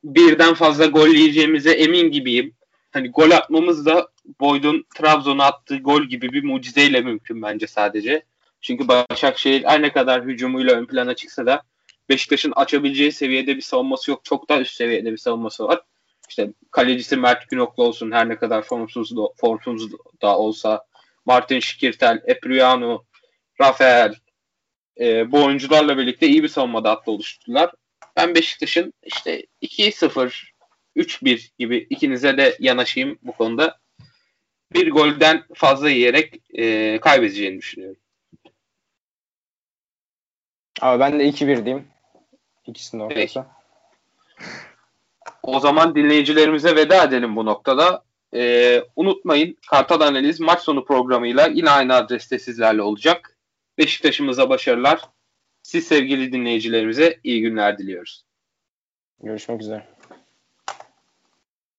birden 0.04 0.54
fazla 0.54 0.86
gol 0.86 1.08
yiyeceğimize 1.08 1.70
emin 1.70 2.10
gibiyim. 2.10 2.54
Hani 2.90 3.10
gol 3.10 3.30
atmamız 3.30 3.86
da 3.86 4.08
Boyd'un 4.40 4.86
Trabzon'a 4.96 5.44
attığı 5.44 5.78
gol 5.78 6.02
gibi 6.02 6.32
bir 6.32 6.44
mucizeyle 6.44 7.00
mümkün 7.00 7.42
bence 7.42 7.66
sadece. 7.66 8.22
Çünkü 8.66 8.88
Başakşehir 8.88 9.64
her 9.64 9.82
ne 9.82 9.92
kadar 9.92 10.24
hücumuyla 10.24 10.74
ön 10.74 10.86
plana 10.86 11.14
çıksa 11.14 11.46
da 11.46 11.62
Beşiktaş'ın 12.08 12.52
açabileceği 12.56 13.12
seviyede 13.12 13.56
bir 13.56 13.62
savunması 13.62 14.10
yok. 14.10 14.24
Çok 14.24 14.48
daha 14.48 14.60
üst 14.60 14.74
seviyede 14.74 15.12
bir 15.12 15.16
savunması 15.16 15.64
var. 15.64 15.80
İşte 16.28 16.52
kalecisi 16.70 17.16
Mert 17.16 17.48
Günoklu 17.48 17.84
olsun 17.84 18.10
her 18.10 18.28
ne 18.28 18.36
kadar 18.36 18.62
formsuz 18.62 19.16
da, 19.16 19.20
formsuz 19.36 19.92
da 20.22 20.38
olsa 20.38 20.84
Martin 21.26 21.60
Şikirtel, 21.60 22.22
Epriano, 22.26 23.04
Rafael 23.60 24.14
e, 25.00 25.32
bu 25.32 25.44
oyuncularla 25.44 25.98
birlikte 25.98 26.26
iyi 26.26 26.42
bir 26.42 26.48
savunmada 26.48 26.90
hatta 26.90 27.10
oluşturdular. 27.10 27.70
Ben 28.16 28.34
Beşiktaş'ın 28.34 28.92
işte 29.02 29.46
2-0, 29.62 30.44
3-1 30.96 31.48
gibi 31.58 31.86
ikinize 31.90 32.36
de 32.36 32.56
yanaşayım 32.60 33.18
bu 33.22 33.32
konuda. 33.32 33.78
Bir 34.72 34.90
golden 34.90 35.44
fazla 35.54 35.90
yiyerek 35.90 36.34
e, 36.54 36.98
kaybedeceğini 37.00 37.58
düşünüyorum. 37.58 38.00
Abi 40.80 41.00
ben 41.00 41.18
de 41.18 41.28
2-1 41.28 41.64
diyeyim. 41.64 41.88
İkisinin 42.66 43.02
ortası. 43.02 43.44
O 45.42 45.60
zaman 45.60 45.94
dinleyicilerimize 45.94 46.76
veda 46.76 47.04
edelim 47.04 47.36
bu 47.36 47.46
noktada. 47.46 48.04
Ee, 48.34 48.82
unutmayın 48.96 49.56
Kartal 49.70 50.00
Analiz 50.00 50.40
maç 50.40 50.60
sonu 50.60 50.84
programıyla 50.84 51.46
yine 51.46 51.70
aynı 51.70 51.94
adreste 51.94 52.38
sizlerle 52.38 52.82
olacak. 52.82 53.38
Beşiktaş'ımıza 53.78 54.48
başarılar. 54.48 55.00
Siz 55.62 55.86
sevgili 55.86 56.32
dinleyicilerimize 56.32 57.20
iyi 57.24 57.42
günler 57.42 57.78
diliyoruz. 57.78 58.24
Görüşmek 59.22 59.60
üzere. 59.60 59.86